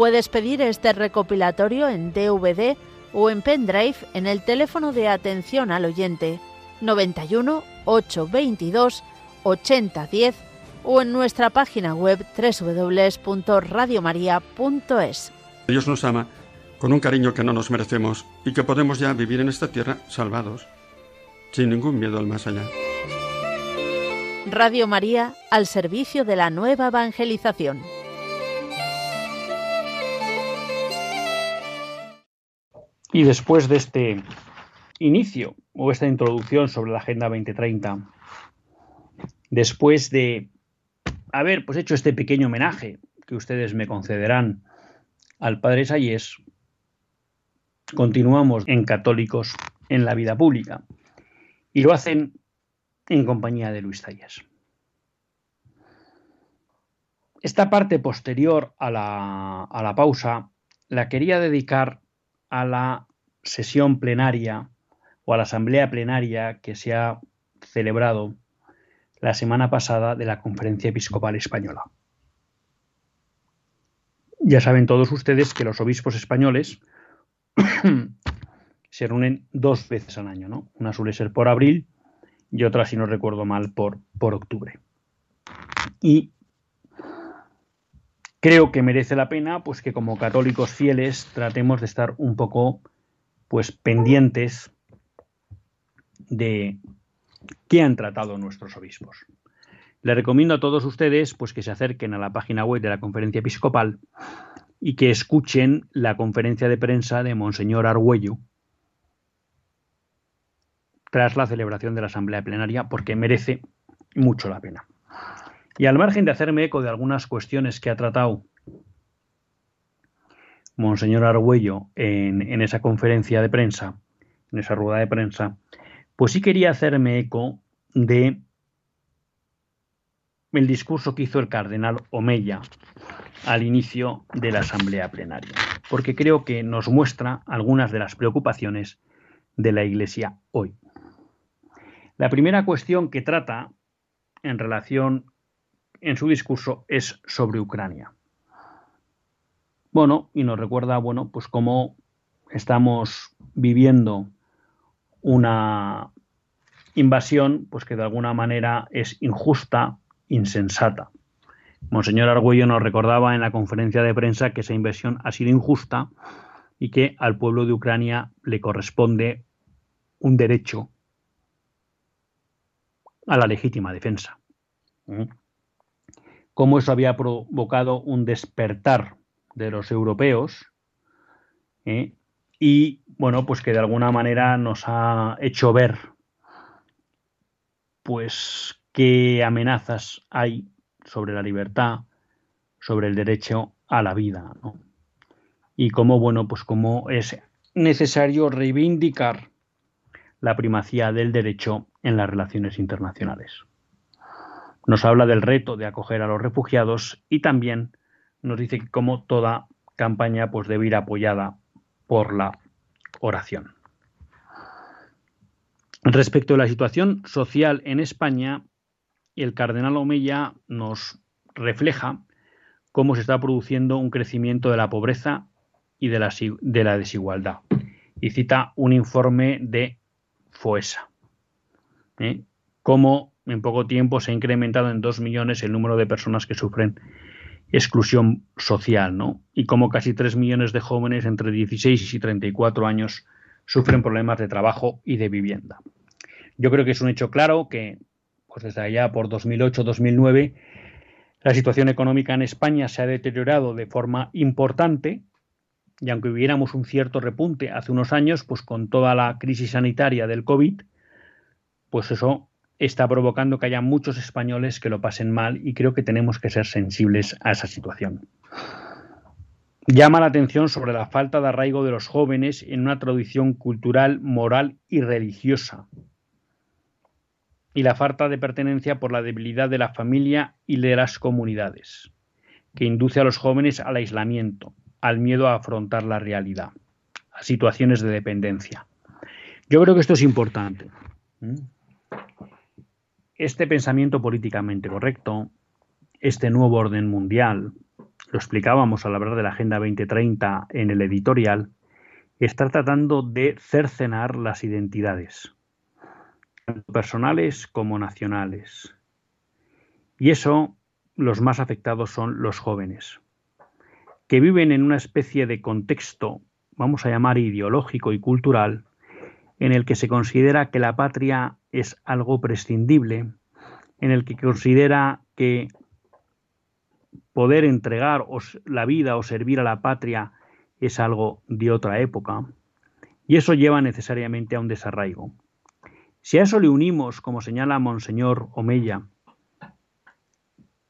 [0.00, 2.78] Puedes pedir este recopilatorio en DVD
[3.12, 6.40] o en pendrive en el teléfono de atención al oyente
[6.80, 9.04] 91 822
[9.42, 10.36] 8010
[10.84, 15.32] o en nuestra página web www.radiomaria.es.
[15.68, 16.28] Dios nos ama
[16.78, 19.98] con un cariño que no nos merecemos y que podemos ya vivir en esta tierra
[20.08, 20.66] salvados,
[21.52, 22.62] sin ningún miedo al más allá.
[24.46, 27.99] Radio María al servicio de la nueva evangelización.
[33.12, 34.22] Y después de este
[35.00, 38.08] inicio o esta introducción sobre la Agenda 2030,
[39.50, 40.50] después de
[41.32, 44.62] haber pues, hecho este pequeño homenaje que ustedes me concederán
[45.38, 46.36] al Padre Sayes,
[47.94, 49.54] continuamos en católicos
[49.88, 50.84] en la vida pública
[51.72, 52.34] y lo hacen
[53.08, 54.44] en compañía de Luis Sayes.
[57.42, 60.50] Esta parte posterior a la, a la pausa
[60.88, 62.02] la quería dedicar
[62.50, 63.06] a la
[63.42, 64.68] sesión plenaria
[65.24, 67.20] o a la asamblea plenaria que se ha
[67.62, 68.34] celebrado
[69.20, 71.82] la semana pasada de la Conferencia Episcopal Española.
[74.40, 76.80] Ya saben todos ustedes que los obispos españoles
[78.90, 80.70] se reúnen dos veces al año, ¿no?
[80.74, 81.86] Una suele ser por abril
[82.50, 84.80] y otra, si no recuerdo mal, por, por octubre.
[86.00, 86.32] Y
[88.40, 92.80] creo que merece la pena, pues que como católicos fieles tratemos de estar un poco,
[93.48, 94.70] pues pendientes
[96.28, 96.78] de
[97.68, 99.26] qué han tratado nuestros obispos.
[100.02, 103.00] Les recomiendo a todos ustedes pues que se acerquen a la página web de la
[103.00, 103.98] Conferencia Episcopal
[104.80, 108.38] y que escuchen la conferencia de prensa de Monseñor Argüello
[111.10, 113.60] tras la celebración de la Asamblea Plenaria porque merece
[114.14, 114.86] mucho la pena.
[115.80, 118.44] Y al margen de hacerme eco de algunas cuestiones que ha tratado
[120.76, 123.98] Monseñor Argüello en, esa conferencia de prensa,
[124.52, 125.56] en esa rueda de prensa,
[126.16, 127.60] pues sí quería hacerme eco
[127.94, 128.42] de
[130.52, 132.60] el discurso que hizo el cardenal Omeya
[133.46, 135.54] al inicio de la asamblea plenaria,
[135.88, 139.00] porque creo que nos muestra algunas de las preocupaciones
[139.56, 140.74] de la Iglesia hoy.
[142.18, 143.70] La primera cuestión que trata
[144.42, 145.29] en relación
[146.00, 148.12] en su discurso es sobre Ucrania.
[149.92, 151.96] Bueno, y nos recuerda, bueno, pues cómo
[152.50, 154.28] estamos viviendo
[155.22, 156.10] una
[156.94, 161.10] invasión pues que de alguna manera es injusta, insensata.
[161.90, 166.10] Monseñor Argüello nos recordaba en la conferencia de prensa que esa invasión ha sido injusta
[166.78, 169.44] y que al pueblo de Ucrania le corresponde
[170.18, 170.90] un derecho
[173.26, 174.38] a la legítima defensa.
[176.54, 179.16] Cómo eso había provocado un despertar
[179.54, 180.66] de los europeos
[181.84, 182.12] ¿eh?
[182.58, 185.98] y bueno, pues que de alguna manera nos ha hecho ver
[188.02, 190.68] pues qué amenazas hay
[191.04, 192.00] sobre la libertad,
[192.80, 194.52] sobre el derecho a la vida,
[195.76, 197.38] Y cómo, bueno, pues cómo es
[197.74, 199.50] necesario reivindicar
[200.40, 203.64] la primacía del derecho en las relaciones internacionales.
[204.86, 207.96] Nos habla del reto de acoger a los refugiados y también
[208.42, 209.66] nos dice que como toda
[209.96, 211.58] campaña pues debe ir apoyada
[212.06, 212.58] por la
[213.20, 213.74] oración.
[216.02, 218.64] Respecto a la situación social en España,
[219.36, 221.20] el cardenal Omeya nos
[221.54, 222.22] refleja
[222.92, 225.46] cómo se está produciendo un crecimiento de la pobreza
[225.98, 227.58] y de la, de la desigualdad.
[228.20, 229.98] Y cita un informe de
[230.50, 231.10] FOESA.
[232.18, 232.42] ¿eh?
[232.82, 236.54] Cómo en poco tiempo se ha incrementado en dos millones el número de personas que
[236.54, 237.00] sufren
[237.72, 239.40] exclusión social, ¿no?
[239.54, 243.26] Y cómo casi tres millones de jóvenes entre 16 y 34 años
[243.66, 245.78] sufren problemas de trabajo y de vivienda.
[246.56, 247.98] Yo creo que es un hecho claro que,
[248.46, 250.54] pues desde allá por 2008-2009,
[251.42, 255.22] la situación económica en España se ha deteriorado de forma importante
[256.00, 260.26] y aunque hubiéramos un cierto repunte hace unos años, pues con toda la crisis sanitaria
[260.26, 260.82] del COVID,
[261.90, 262.49] pues eso
[262.80, 266.50] está provocando que haya muchos españoles que lo pasen mal y creo que tenemos que
[266.50, 268.26] ser sensibles a esa situación.
[269.86, 274.20] Llama la atención sobre la falta de arraigo de los jóvenes en una tradición cultural,
[274.20, 275.86] moral y religiosa
[277.74, 282.10] y la falta de pertenencia por la debilidad de la familia y de las comunidades,
[282.74, 286.70] que induce a los jóvenes al aislamiento, al miedo a afrontar la realidad,
[287.30, 288.86] a situaciones de dependencia.
[289.68, 290.86] Yo creo que esto es importante.
[293.40, 295.50] Este pensamiento políticamente correcto,
[296.20, 297.72] este nuevo orden mundial,
[298.30, 301.70] lo explicábamos al hablar de la Agenda 2030 en el editorial,
[302.38, 305.54] está tratando de cercenar las identidades,
[306.66, 308.94] tanto personales como nacionales.
[310.18, 310.76] Y eso,
[311.16, 313.22] los más afectados son los jóvenes,
[314.26, 318.84] que viven en una especie de contexto, vamos a llamar ideológico y cultural,
[319.58, 323.32] en el que se considera que la patria es algo prescindible,
[323.98, 325.68] en el que considera que
[327.32, 328.24] poder entregar
[328.64, 330.32] la vida o servir a la patria
[330.80, 332.46] es algo de otra época,
[333.26, 335.32] y eso lleva necesariamente a un desarraigo.
[336.22, 339.02] Si a eso le unimos, como señala Monseñor Omeya,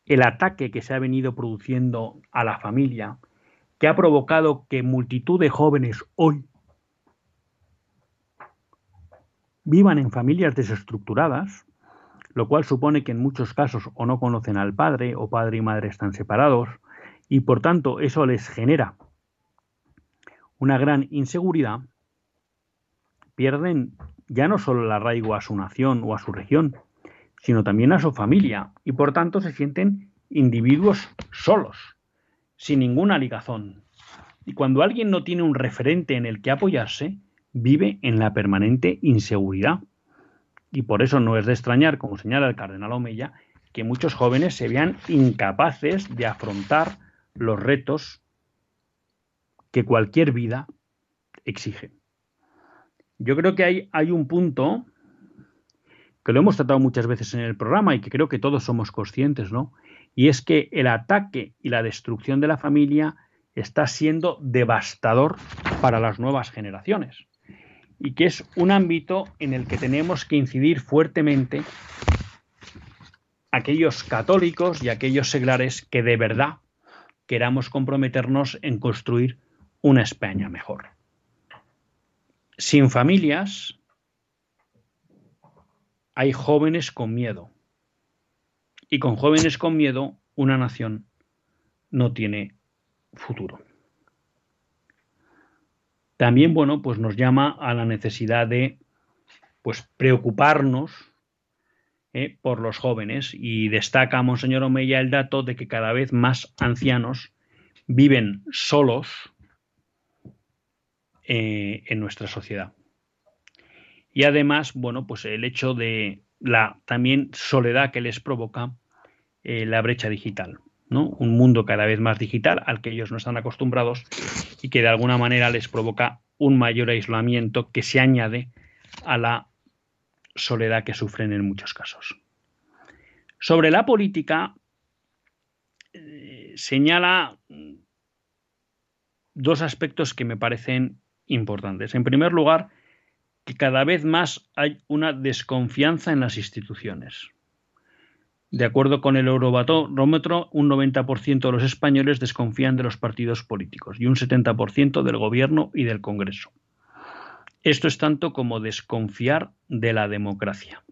[0.06, 3.18] el ataque que se ha venido produciendo a la familia,
[3.78, 6.44] que ha provocado que multitud de jóvenes hoy
[9.70, 11.64] vivan en familias desestructuradas,
[12.34, 15.60] lo cual supone que en muchos casos o no conocen al padre o padre y
[15.62, 16.68] madre están separados
[17.28, 18.96] y por tanto eso les genera
[20.58, 21.80] una gran inseguridad,
[23.36, 23.96] pierden
[24.28, 26.76] ya no solo el arraigo a su nación o a su región,
[27.40, 31.96] sino también a su familia y por tanto se sienten individuos solos,
[32.56, 33.84] sin ninguna ligazón.
[34.44, 37.18] Y cuando alguien no tiene un referente en el que apoyarse,
[37.52, 39.80] vive en la permanente inseguridad.
[40.72, 43.32] Y por eso no es de extrañar, como señala el cardenal Omeya,
[43.72, 46.98] que muchos jóvenes se vean incapaces de afrontar
[47.34, 48.22] los retos
[49.70, 50.66] que cualquier vida
[51.44, 51.92] exige.
[53.18, 54.86] Yo creo que hay, hay un punto
[56.24, 58.92] que lo hemos tratado muchas veces en el programa y que creo que todos somos
[58.92, 59.72] conscientes, ¿no?
[60.14, 63.16] Y es que el ataque y la destrucción de la familia
[63.54, 65.36] está siendo devastador
[65.80, 67.29] para las nuevas generaciones
[68.00, 71.62] y que es un ámbito en el que tenemos que incidir fuertemente
[73.52, 76.56] aquellos católicos y aquellos seglares que de verdad
[77.26, 79.38] queramos comprometernos en construir
[79.82, 80.88] una España mejor.
[82.56, 83.78] Sin familias
[86.14, 87.50] hay jóvenes con miedo.
[88.88, 91.06] Y con jóvenes con miedo una nación
[91.90, 92.56] no tiene
[93.12, 93.60] futuro
[96.20, 98.76] también, bueno, pues nos llama a la necesidad de
[99.62, 100.92] pues preocuparnos
[102.12, 106.52] eh, por los jóvenes y destaca Monseñor Omeya el dato de que cada vez más
[106.60, 107.32] ancianos
[107.86, 109.32] viven solos
[111.24, 112.74] eh, en nuestra sociedad.
[114.12, 118.74] Y además, bueno, pues el hecho de la también soledad que les provoca
[119.42, 120.58] eh, la brecha digital.
[120.90, 124.04] Un mundo cada vez más digital al que ellos no están acostumbrados
[124.60, 128.48] y que de alguna manera les provoca un mayor aislamiento que se añade
[129.04, 129.46] a la
[130.34, 132.16] soledad que sufren en muchos casos.
[133.38, 134.54] Sobre la política,
[135.92, 137.38] eh, señala
[139.34, 141.94] dos aspectos que me parecen importantes.
[141.94, 142.68] En primer lugar,
[143.44, 147.30] que cada vez más hay una desconfianza en las instituciones.
[148.50, 154.00] De acuerdo con el Eurobarómetro, un 90% de los españoles desconfían de los partidos políticos
[154.00, 156.50] y un 70% del gobierno y del Congreso.
[157.62, 160.82] Esto es tanto como desconfiar de la democracia,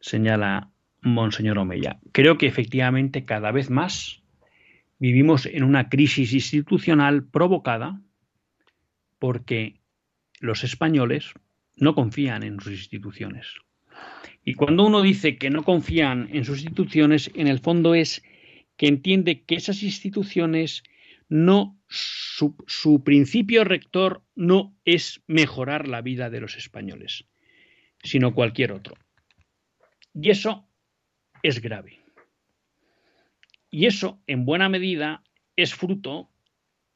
[0.00, 0.70] señala
[1.02, 1.98] Monseñor Omeya.
[2.12, 4.22] Creo que efectivamente cada vez más
[4.98, 8.00] vivimos en una crisis institucional provocada
[9.18, 9.80] porque
[10.40, 11.34] los españoles
[11.76, 13.56] no confían en sus instituciones.
[14.44, 18.22] Y cuando uno dice que no confían en sus instituciones, en el fondo es
[18.76, 20.82] que entiende que esas instituciones
[21.28, 27.24] no, su, su, principio rector no es mejorar la vida de los españoles,
[28.02, 28.96] sino cualquier otro.
[30.14, 30.68] Y eso
[31.42, 32.00] es grave.
[33.70, 35.22] Y eso, en buena medida,
[35.56, 36.28] es fruto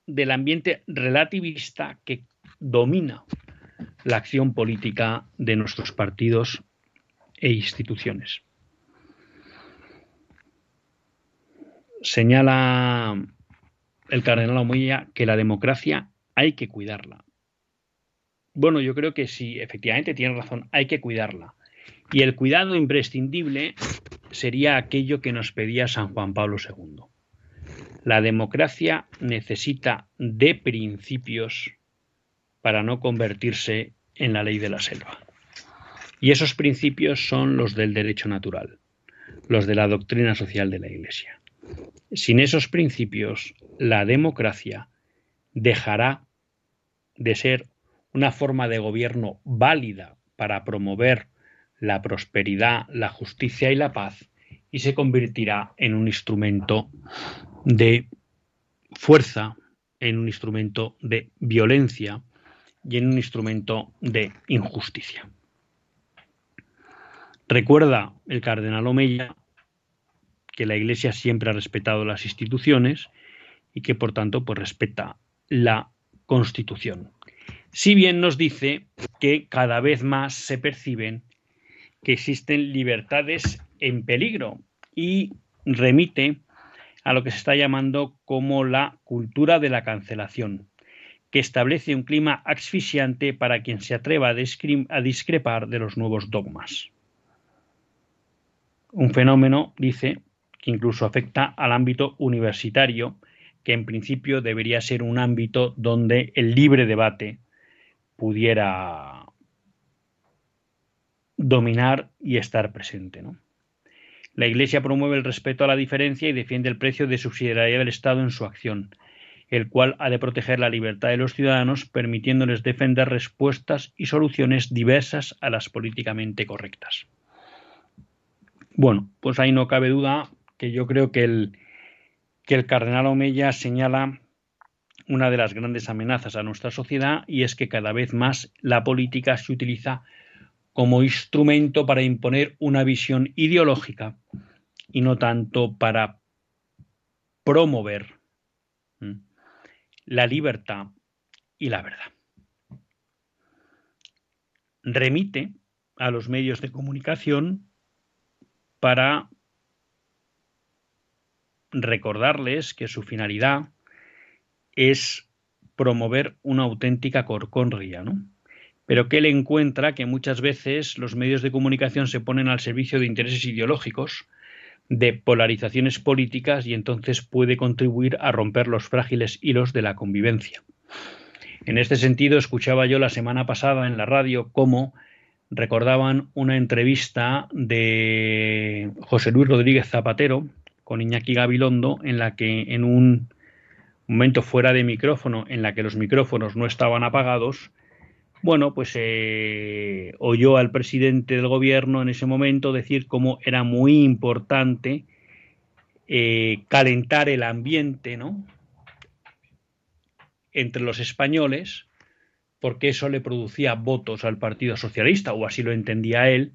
[0.06, 2.24] del ambiente relativista que
[2.58, 3.24] domina
[4.04, 6.62] la acción política de nuestros partidos
[7.38, 8.42] e instituciones.
[12.02, 13.26] Señala
[14.08, 17.24] el cardenal Omoya que la democracia hay que cuidarla.
[18.54, 21.54] Bueno, yo creo que sí, efectivamente tiene razón, hay que cuidarla.
[22.12, 23.74] Y el cuidado imprescindible
[24.30, 27.04] sería aquello que nos pedía San Juan Pablo II.
[28.04, 31.72] La democracia necesita de principios
[32.62, 35.25] para no convertirse en la ley de la selva.
[36.26, 38.80] Y esos principios son los del derecho natural,
[39.46, 41.40] los de la doctrina social de la Iglesia.
[42.10, 44.88] Sin esos principios, la democracia
[45.52, 46.24] dejará
[47.14, 47.68] de ser
[48.12, 51.28] una forma de gobierno válida para promover
[51.78, 54.28] la prosperidad, la justicia y la paz
[54.72, 56.90] y se convertirá en un instrumento
[57.64, 58.08] de
[58.96, 59.54] fuerza,
[60.00, 62.20] en un instrumento de violencia
[62.82, 65.30] y en un instrumento de injusticia.
[67.48, 69.36] Recuerda el cardenal Omeya
[70.56, 73.08] que la Iglesia siempre ha respetado las instituciones
[73.72, 75.16] y que por tanto pues respeta
[75.48, 75.90] la
[76.26, 77.12] Constitución.
[77.70, 78.86] Si bien nos dice
[79.20, 81.22] que cada vez más se perciben
[82.02, 84.58] que existen libertades en peligro
[84.94, 85.34] y
[85.64, 86.40] remite
[87.04, 90.66] a lo que se está llamando como la cultura de la cancelación,
[91.30, 96.90] que establece un clima asfixiante para quien se atreva a, discrepar de los nuevos dogmas.
[98.92, 100.20] Un fenómeno, dice,
[100.60, 103.16] que incluso afecta al ámbito universitario,
[103.62, 107.38] que en principio debería ser un ámbito donde el libre debate
[108.16, 109.26] pudiera
[111.36, 113.22] dominar y estar presente.
[114.34, 117.88] La Iglesia promueve el respeto a la diferencia y defiende el precio de subsidiariedad del
[117.88, 118.94] Estado en su acción,
[119.48, 124.72] el cual ha de proteger la libertad de los ciudadanos, permitiéndoles defender respuestas y soluciones
[124.72, 127.06] diversas a las políticamente correctas.
[128.76, 131.58] Bueno, pues ahí no cabe duda que yo creo que el,
[132.44, 134.20] que el cardenal Omeya señala
[135.08, 138.84] una de las grandes amenazas a nuestra sociedad y es que cada vez más la
[138.84, 140.02] política se utiliza
[140.74, 144.18] como instrumento para imponer una visión ideológica
[144.92, 146.20] y no tanto para
[147.44, 148.20] promover
[150.04, 150.88] la libertad
[151.56, 152.12] y la verdad.
[154.82, 155.54] Remite
[155.96, 157.70] a los medios de comunicación
[158.80, 159.28] para
[161.72, 163.70] recordarles que su finalidad
[164.72, 165.28] es
[165.74, 168.24] promover una auténtica corconria, ¿no?
[168.86, 173.00] Pero que él encuentra que muchas veces los medios de comunicación se ponen al servicio
[173.00, 174.26] de intereses ideológicos,
[174.88, 180.62] de polarizaciones políticas y entonces puede contribuir a romper los frágiles hilos de la convivencia.
[181.64, 184.94] En este sentido, escuchaba yo la semana pasada en la radio cómo
[185.50, 190.46] recordaban una entrevista de José Luis Rodríguez Zapatero
[190.84, 193.28] con Iñaki Gabilondo en la que en un
[194.06, 197.70] momento fuera de micrófono en la que los micrófonos no estaban apagados,
[198.42, 204.04] bueno, pues eh, oyó al presidente del gobierno en ese momento decir cómo era muy
[204.04, 205.04] importante
[206.06, 208.44] eh, calentar el ambiente, ¿no?
[210.56, 211.84] entre los españoles,
[212.60, 216.52] porque eso le producía votos al Partido Socialista, o así lo entendía él,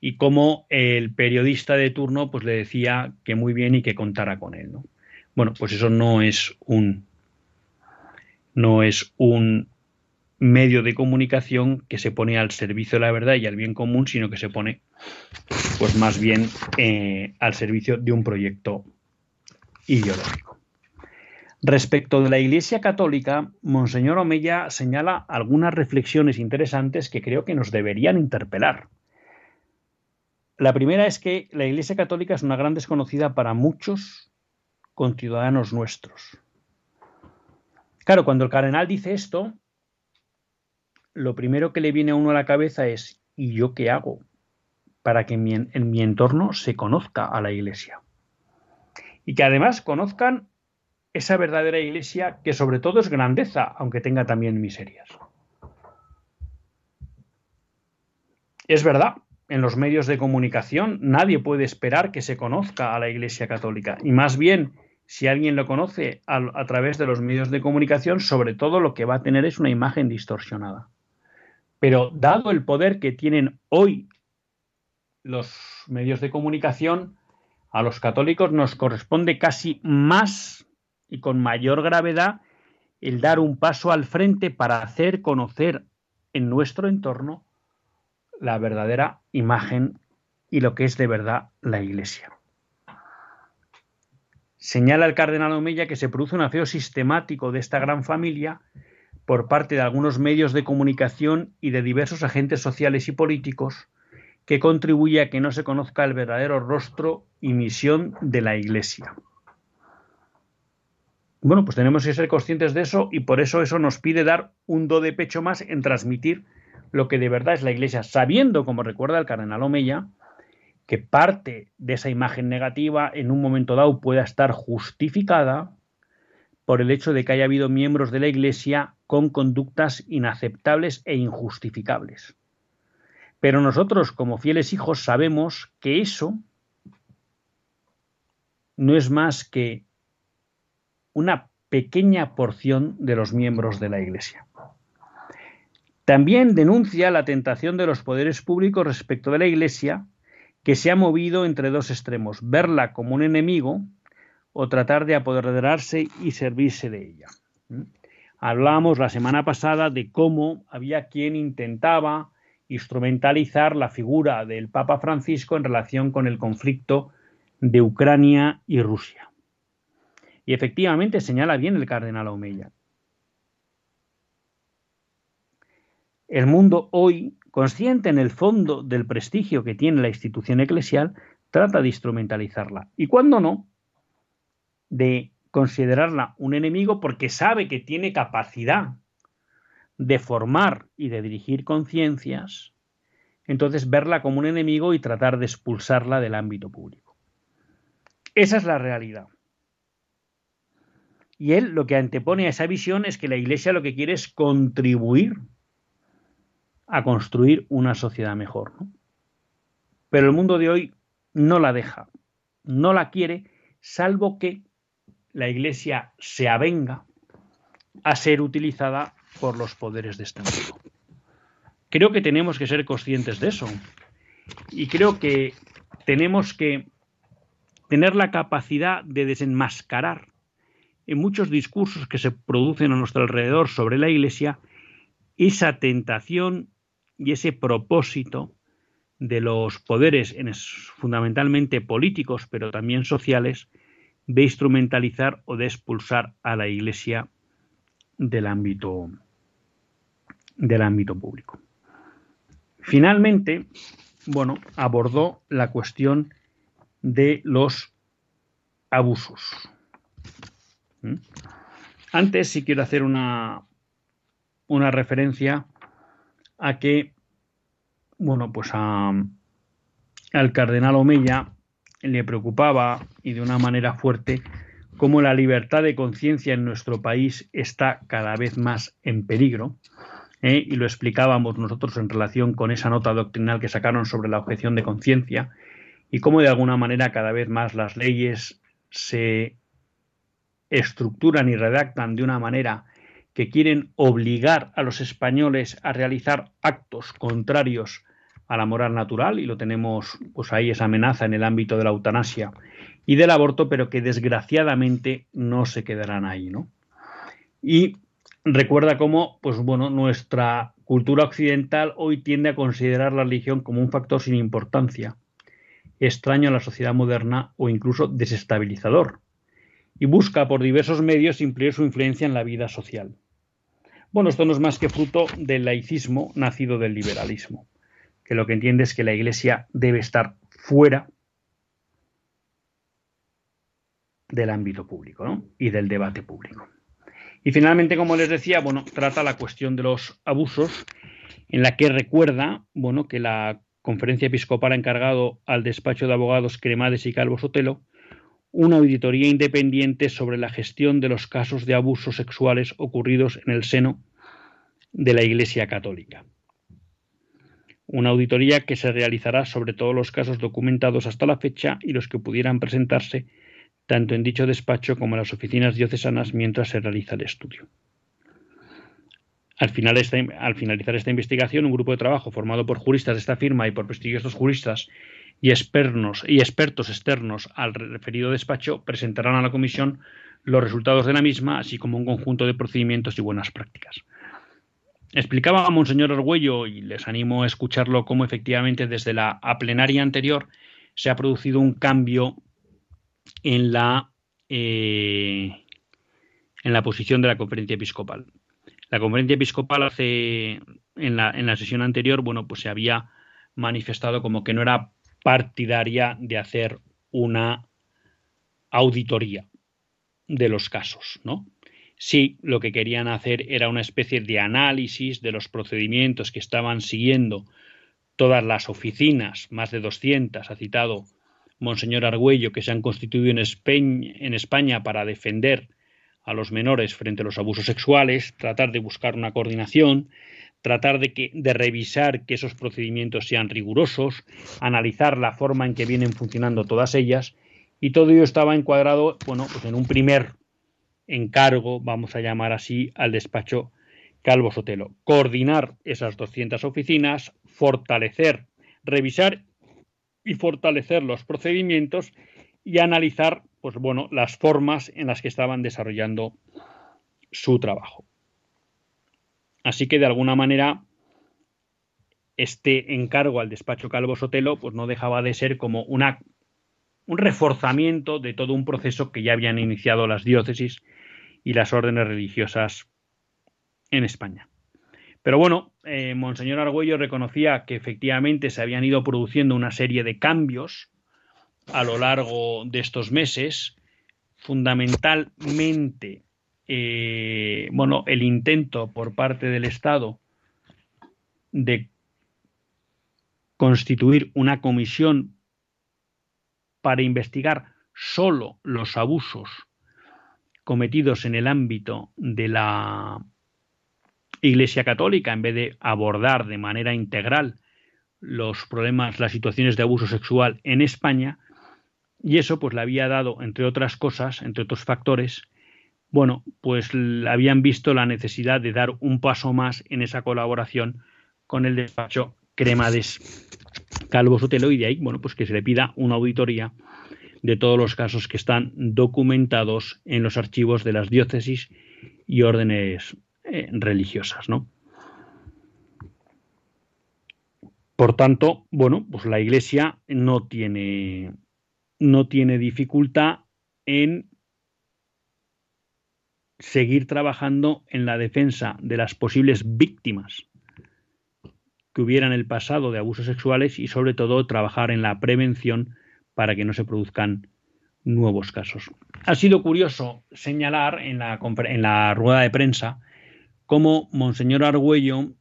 [0.00, 4.38] y cómo el periodista de turno pues le decía que muy bien y que contara
[4.38, 4.84] con él, ¿no?
[5.34, 7.06] Bueno, pues eso no es un
[8.54, 9.68] no es un
[10.38, 14.08] medio de comunicación que se pone al servicio de la verdad y al bien común,
[14.08, 14.80] sino que se pone,
[15.78, 16.48] pues más bien
[16.78, 18.84] eh, al servicio de un proyecto
[19.86, 20.59] ideológico.
[21.62, 27.70] Respecto de la Iglesia Católica, Monseñor Omeya señala algunas reflexiones interesantes que creo que nos
[27.70, 28.88] deberían interpelar.
[30.56, 34.32] La primera es que la Iglesia Católica es una gran desconocida para muchos
[34.94, 36.38] con ciudadanos nuestros.
[38.06, 39.52] Claro, cuando el cardenal dice esto,
[41.12, 44.20] lo primero que le viene a uno a la cabeza es, ¿y yo qué hago
[45.02, 48.00] para que en mi, en mi entorno se conozca a la Iglesia?
[49.26, 50.49] Y que además conozcan
[51.12, 55.08] esa verdadera Iglesia que sobre todo es grandeza, aunque tenga también miserias.
[58.68, 59.16] Es verdad,
[59.48, 63.98] en los medios de comunicación nadie puede esperar que se conozca a la Iglesia Católica,
[64.02, 64.72] y más bien
[65.06, 69.04] si alguien lo conoce a, través de los medios de comunicación, sobre todo lo que
[69.04, 70.88] va a tener es una imagen distorsionada.
[71.80, 74.08] Pero dado el poder que tienen hoy
[75.24, 75.52] los
[75.88, 77.16] medios de comunicación,
[77.72, 80.69] a los católicos nos corresponde casi más
[81.10, 82.40] y con mayor gravedad
[83.00, 85.84] el dar un paso al frente para hacer conocer
[86.32, 87.44] en nuestro entorno
[88.40, 89.98] la verdadera imagen
[90.50, 92.32] y lo que es de verdad la Iglesia.
[94.56, 98.60] Señala el cardenal Omeya que se produce un afeo sistemático de esta gran familia
[99.24, 103.88] por parte de algunos medios de comunicación y de diversos agentes sociales y políticos
[104.44, 109.14] que contribuye a que no se conozca el verdadero rostro y misión de la Iglesia.
[111.42, 114.52] Bueno, pues tenemos que ser conscientes de eso y por eso eso nos pide dar
[114.66, 116.44] un do de pecho más en transmitir
[116.92, 120.08] lo que de verdad es la Iglesia, sabiendo, como recuerda el cardenal Omeya,
[120.86, 125.70] que parte de esa imagen negativa en un momento dado pueda estar justificada
[126.64, 131.14] por el hecho de que haya habido miembros de la Iglesia con conductas inaceptables e
[131.14, 132.36] injustificables.
[133.38, 136.38] Pero nosotros, como fieles hijos, sabemos que eso
[138.76, 139.84] no es más que
[141.12, 144.46] una pequeña porción de los miembros de la Iglesia.
[146.04, 150.06] También denuncia la tentación de los poderes públicos respecto de la Iglesia
[150.64, 153.80] que se ha movido entre dos extremos, verla como un enemigo
[154.52, 157.26] o tratar de apoderarse y servirse de ella.
[158.38, 162.30] Hablábamos la semana pasada de cómo había quien intentaba
[162.68, 167.10] instrumentalizar la figura del Papa Francisco en relación con el conflicto
[167.60, 169.29] de Ucrania y Rusia.
[170.44, 172.72] Y efectivamente señala bien el cardenal Omeya.
[176.28, 181.14] El mundo hoy, consciente en el fondo del prestigio que tiene la institución eclesial,
[181.50, 182.88] trata de instrumentalizarla.
[182.96, 183.66] Y cuando no,
[184.88, 188.94] de considerarla un enemigo porque sabe que tiene capacidad
[189.98, 192.72] de formar y de dirigir conciencias,
[193.46, 197.16] entonces verla como un enemigo y tratar de expulsarla del ámbito público.
[198.34, 199.26] Esa es la realidad.
[201.40, 204.12] Y él lo que antepone a esa visión es que la Iglesia lo que quiere
[204.12, 205.38] es contribuir
[206.86, 208.74] a construir una sociedad mejor.
[210.10, 210.94] Pero el mundo de hoy
[211.32, 212.10] no la deja,
[212.62, 214.64] no la quiere, salvo que
[215.32, 217.06] la Iglesia se avenga
[218.04, 220.78] a ser utilizada por los poderes de este mundo.
[221.88, 223.66] Creo que tenemos que ser conscientes de eso.
[224.72, 225.54] Y creo que
[226.04, 226.90] tenemos que
[227.88, 230.30] tener la capacidad de desenmascarar
[231.10, 234.60] en muchos discursos que se producen a nuestro alrededor sobre la Iglesia
[235.36, 236.68] esa tentación
[237.18, 238.54] y ese propósito
[239.18, 240.36] de los poderes,
[240.94, 243.68] fundamentalmente políticos, pero también sociales,
[244.28, 247.26] de instrumentalizar o de expulsar a la Iglesia
[248.16, 249.10] del ámbito,
[250.56, 251.58] del ámbito público.
[252.82, 253.66] Finalmente,
[254.26, 256.32] bueno, abordó la cuestión
[257.02, 257.92] de los
[258.90, 259.42] abusos.
[261.02, 261.14] ¿Mm?
[262.12, 263.62] Antes sí quiero hacer una,
[264.66, 265.66] una referencia
[266.58, 267.12] a que,
[268.18, 269.32] bueno, pues al
[270.52, 271.52] cardenal Omeya
[272.02, 274.42] le preocupaba y de una manera fuerte
[274.96, 279.76] cómo la libertad de conciencia en nuestro país está cada vez más en peligro.
[280.42, 280.62] ¿eh?
[280.66, 284.74] Y lo explicábamos nosotros en relación con esa nota doctrinal que sacaron sobre la objeción
[284.74, 285.50] de conciencia
[286.10, 289.56] y cómo de alguna manera cada vez más las leyes se
[290.70, 292.84] estructuran y redactan de una manera
[293.34, 298.04] que quieren obligar a los españoles a realizar actos contrarios
[298.48, 301.84] a la moral natural y lo tenemos pues ahí esa amenaza en el ámbito de
[301.84, 302.50] la eutanasia
[303.06, 306.68] y del aborto, pero que desgraciadamente no se quedarán ahí, ¿no?
[307.62, 307.96] Y
[308.44, 313.90] recuerda cómo, pues bueno, nuestra cultura occidental hoy tiende a considerar la religión como un
[313.90, 315.16] factor sin importancia,
[316.00, 319.20] extraño a la sociedad moderna o incluso desestabilizador,
[320.00, 323.14] y busca por diversos medios impedir su influencia en la vida social.
[324.10, 327.68] Bueno, esto no es más que fruto del laicismo nacido del liberalismo
[328.30, 331.10] que lo que entiende es que la Iglesia debe estar fuera
[334.28, 336.68] del ámbito público y del debate público.
[337.42, 340.86] Y finalmente, como les decía, bueno, trata la cuestión de los abusos,
[341.48, 346.56] en la que recuerda bueno, que la conferencia episcopal ha encargado al despacho de abogados
[346.56, 347.82] Cremades y Calvo Sotelo
[348.52, 353.64] una auditoría independiente sobre la gestión de los casos de abusos sexuales ocurridos en el
[353.64, 354.02] seno
[354.92, 356.24] de la Iglesia Católica
[357.92, 362.08] una auditoría que se realizará sobre todos los casos documentados hasta la fecha y los
[362.08, 363.26] que pudieran presentarse
[363.86, 367.66] tanto en dicho despacho como en las oficinas diocesanas mientras se realiza el estudio.
[369.58, 369.72] Al,
[370.38, 373.72] al, finalizar esta investigación, un grupo de trabajo formado por juristas de esta firma y
[373.72, 374.88] por prestigiosos juristas
[375.40, 380.00] y, y expertos externos al referido despacho presentarán a la comisión
[380.44, 383.96] los resultados de la misma, así como un conjunto de procedimientos y buenas prácticas.
[385.12, 390.48] Explicaba a Monseñor Argüello, y les animo a escucharlo, cómo efectivamente desde la plenaria anterior
[390.94, 392.36] se ha producido un cambio
[393.42, 394.10] en la,
[394.48, 395.64] eh,
[396.62, 398.26] en la posición de la conferencia episcopal.
[398.90, 400.60] La conferencia episcopal hace
[400.96, 403.10] en la, en la sesión anterior, bueno, pues se había
[403.54, 404.90] manifestado como que no era
[405.22, 406.78] partidaria de hacer
[407.10, 407.66] una
[408.70, 409.46] auditoría
[410.26, 411.46] de los casos, ¿no?
[411.96, 416.80] Sí, lo que querían hacer era una especie de análisis de los procedimientos que estaban
[416.80, 417.44] siguiendo
[418.16, 421.04] todas las oficinas, más de 200, ha citado
[421.58, 425.68] Monseñor Argüello, que se han constituido en España, en España para defender
[426.24, 430.08] a los menores frente a los abusos sexuales, tratar de buscar una coordinación,
[430.62, 434.24] tratar de, que, de revisar que esos procedimientos sean rigurosos,
[434.60, 437.34] analizar la forma en que vienen funcionando todas ellas,
[437.80, 440.34] y todo ello estaba encuadrado, bueno, pues en un primer
[441.06, 443.72] encargo, vamos a llamar así, al despacho
[444.22, 444.94] Calvo Sotelo.
[445.04, 448.46] Coordinar esas 200 oficinas, fortalecer,
[448.84, 449.44] revisar
[450.24, 452.12] y fortalecer los procedimientos
[452.64, 456.34] y analizar pues bueno, las formas en las que estaban desarrollando
[457.30, 458.04] su trabajo.
[459.62, 460.82] Así que de alguna manera
[462.36, 466.02] este encargo al despacho Calvo Sotelo pues no dejaba de ser como un
[467.06, 470.82] reforzamiento de todo un proceso que ya habían iniciado las diócesis
[471.44, 472.88] y las órdenes religiosas
[473.90, 474.48] en España.
[475.22, 480.18] Pero bueno, eh, Monseñor Argüello reconocía que efectivamente se habían ido produciendo una serie de
[480.18, 480.90] cambios
[481.72, 483.76] a lo largo de estos meses,
[484.36, 486.22] fundamentalmente,
[486.72, 490.20] eh, bueno, el intento por parte del Estado
[491.50, 491.90] de
[493.56, 495.34] constituir una comisión
[496.80, 499.50] para investigar solo los abusos
[500.62, 503.18] cometidos en el ámbito de la
[504.40, 507.58] Iglesia Católica, en vez de abordar de manera integral
[508.20, 511.40] los problemas, las situaciones de abuso sexual en España,
[512.22, 515.42] y eso pues le había dado, entre otras cosas, entre otros factores,
[516.10, 516.90] bueno, pues
[517.28, 521.02] habían visto la necesidad de dar un paso más en esa colaboración
[521.46, 523.48] con el despacho Cremades
[524.08, 526.72] Calvo Sotelo y de ahí, bueno, pues que se le pida una auditoría
[527.42, 531.70] de todos los casos que están documentados en los archivos de las diócesis
[532.26, 534.68] y órdenes eh, religiosas, ¿no?
[537.96, 541.32] Por tanto, bueno, pues la Iglesia no tiene
[541.98, 543.40] no tiene dificultad
[543.84, 544.29] en
[546.60, 550.46] seguir trabajando en la defensa de las posibles víctimas
[551.92, 555.96] que hubiera en el pasado de abusos sexuales y sobre todo trabajar en la prevención
[556.34, 557.48] para que no se produzcan
[558.04, 558.90] nuevos casos.
[559.26, 563.00] Ha sido curioso señalar en la, en la rueda de prensa
[563.66, 565.32] cómo Monseñor Argüello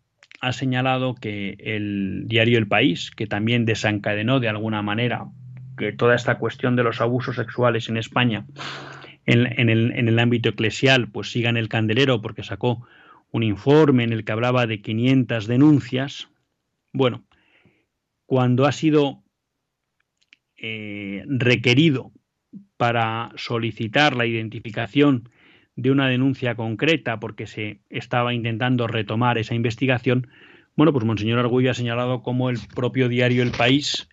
[0.41, 5.25] ha señalado que el diario El País, que también desencadenó de alguna manera
[5.77, 8.45] que toda esta cuestión de los abusos sexuales en España
[9.33, 12.87] en, el, ámbito eclesial pues siga en el candelero porque sacó
[13.31, 16.29] un informe en el que hablaba de 500 denuncias.
[16.93, 17.23] Bueno,
[18.25, 19.23] cuando ha sido
[20.57, 22.11] eh, requerido
[22.77, 25.29] para solicitar la identificación
[25.75, 30.27] de una denuncia concreta porque se estaba intentando retomar esa investigación,
[30.75, 34.09] bueno, pues Monseñor Argullo ha señalado cómo el propio diario El País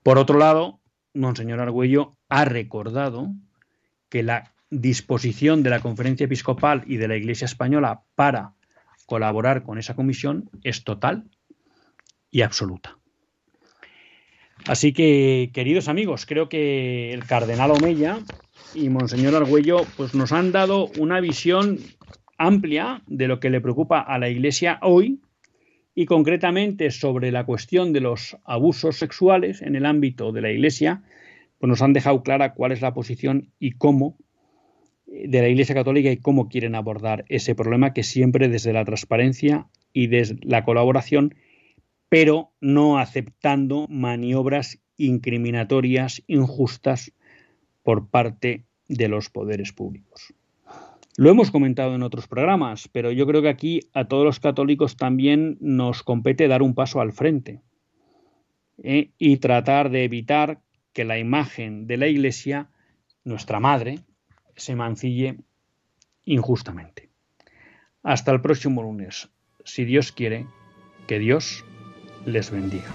[0.03, 0.81] Por otro lado,
[1.15, 3.33] Monseñor Argüello ha recordado
[4.09, 8.55] que la disposición de la Conferencia Episcopal y de la Iglesia Española para
[9.07, 11.31] colaborar con esa comisión es total
[12.33, 12.99] y absoluta.
[14.67, 18.19] Así que, queridos amigos, creo que el cardenal Omeya
[18.75, 21.79] y Monseñor Argüello pues, nos han dado una visión
[22.39, 25.21] amplia de lo que le preocupa a la Iglesia hoy
[25.95, 31.03] y concretamente sobre la cuestión de los abusos sexuales en el ámbito de la Iglesia,
[31.59, 34.19] pues nos han dejado clara cuál es la posición y cómo
[35.07, 38.85] eh, de la Iglesia Católica y cómo quieren abordar ese problema que siempre desde la
[38.85, 41.35] transparencia y desde la colaboración,
[42.11, 47.13] pero no aceptando maniobras incriminatorias, injustas
[47.83, 50.35] por parte de los poderes públicos.
[51.17, 54.97] Lo hemos comentado en otros programas, pero yo creo que aquí a todos los católicos
[54.97, 57.63] también nos compete dar un paso al frente
[58.83, 59.11] ¿eh?
[59.17, 60.61] y tratar de evitar
[60.93, 62.69] que la imagen de la Iglesia,
[63.25, 64.01] nuestra madre,
[64.57, 65.39] se mancille
[66.25, 67.09] injustamente.
[68.03, 69.31] Hasta el próximo lunes,
[69.65, 70.47] si Dios quiere,
[71.07, 71.65] que Dios
[72.27, 72.95] les bendiga.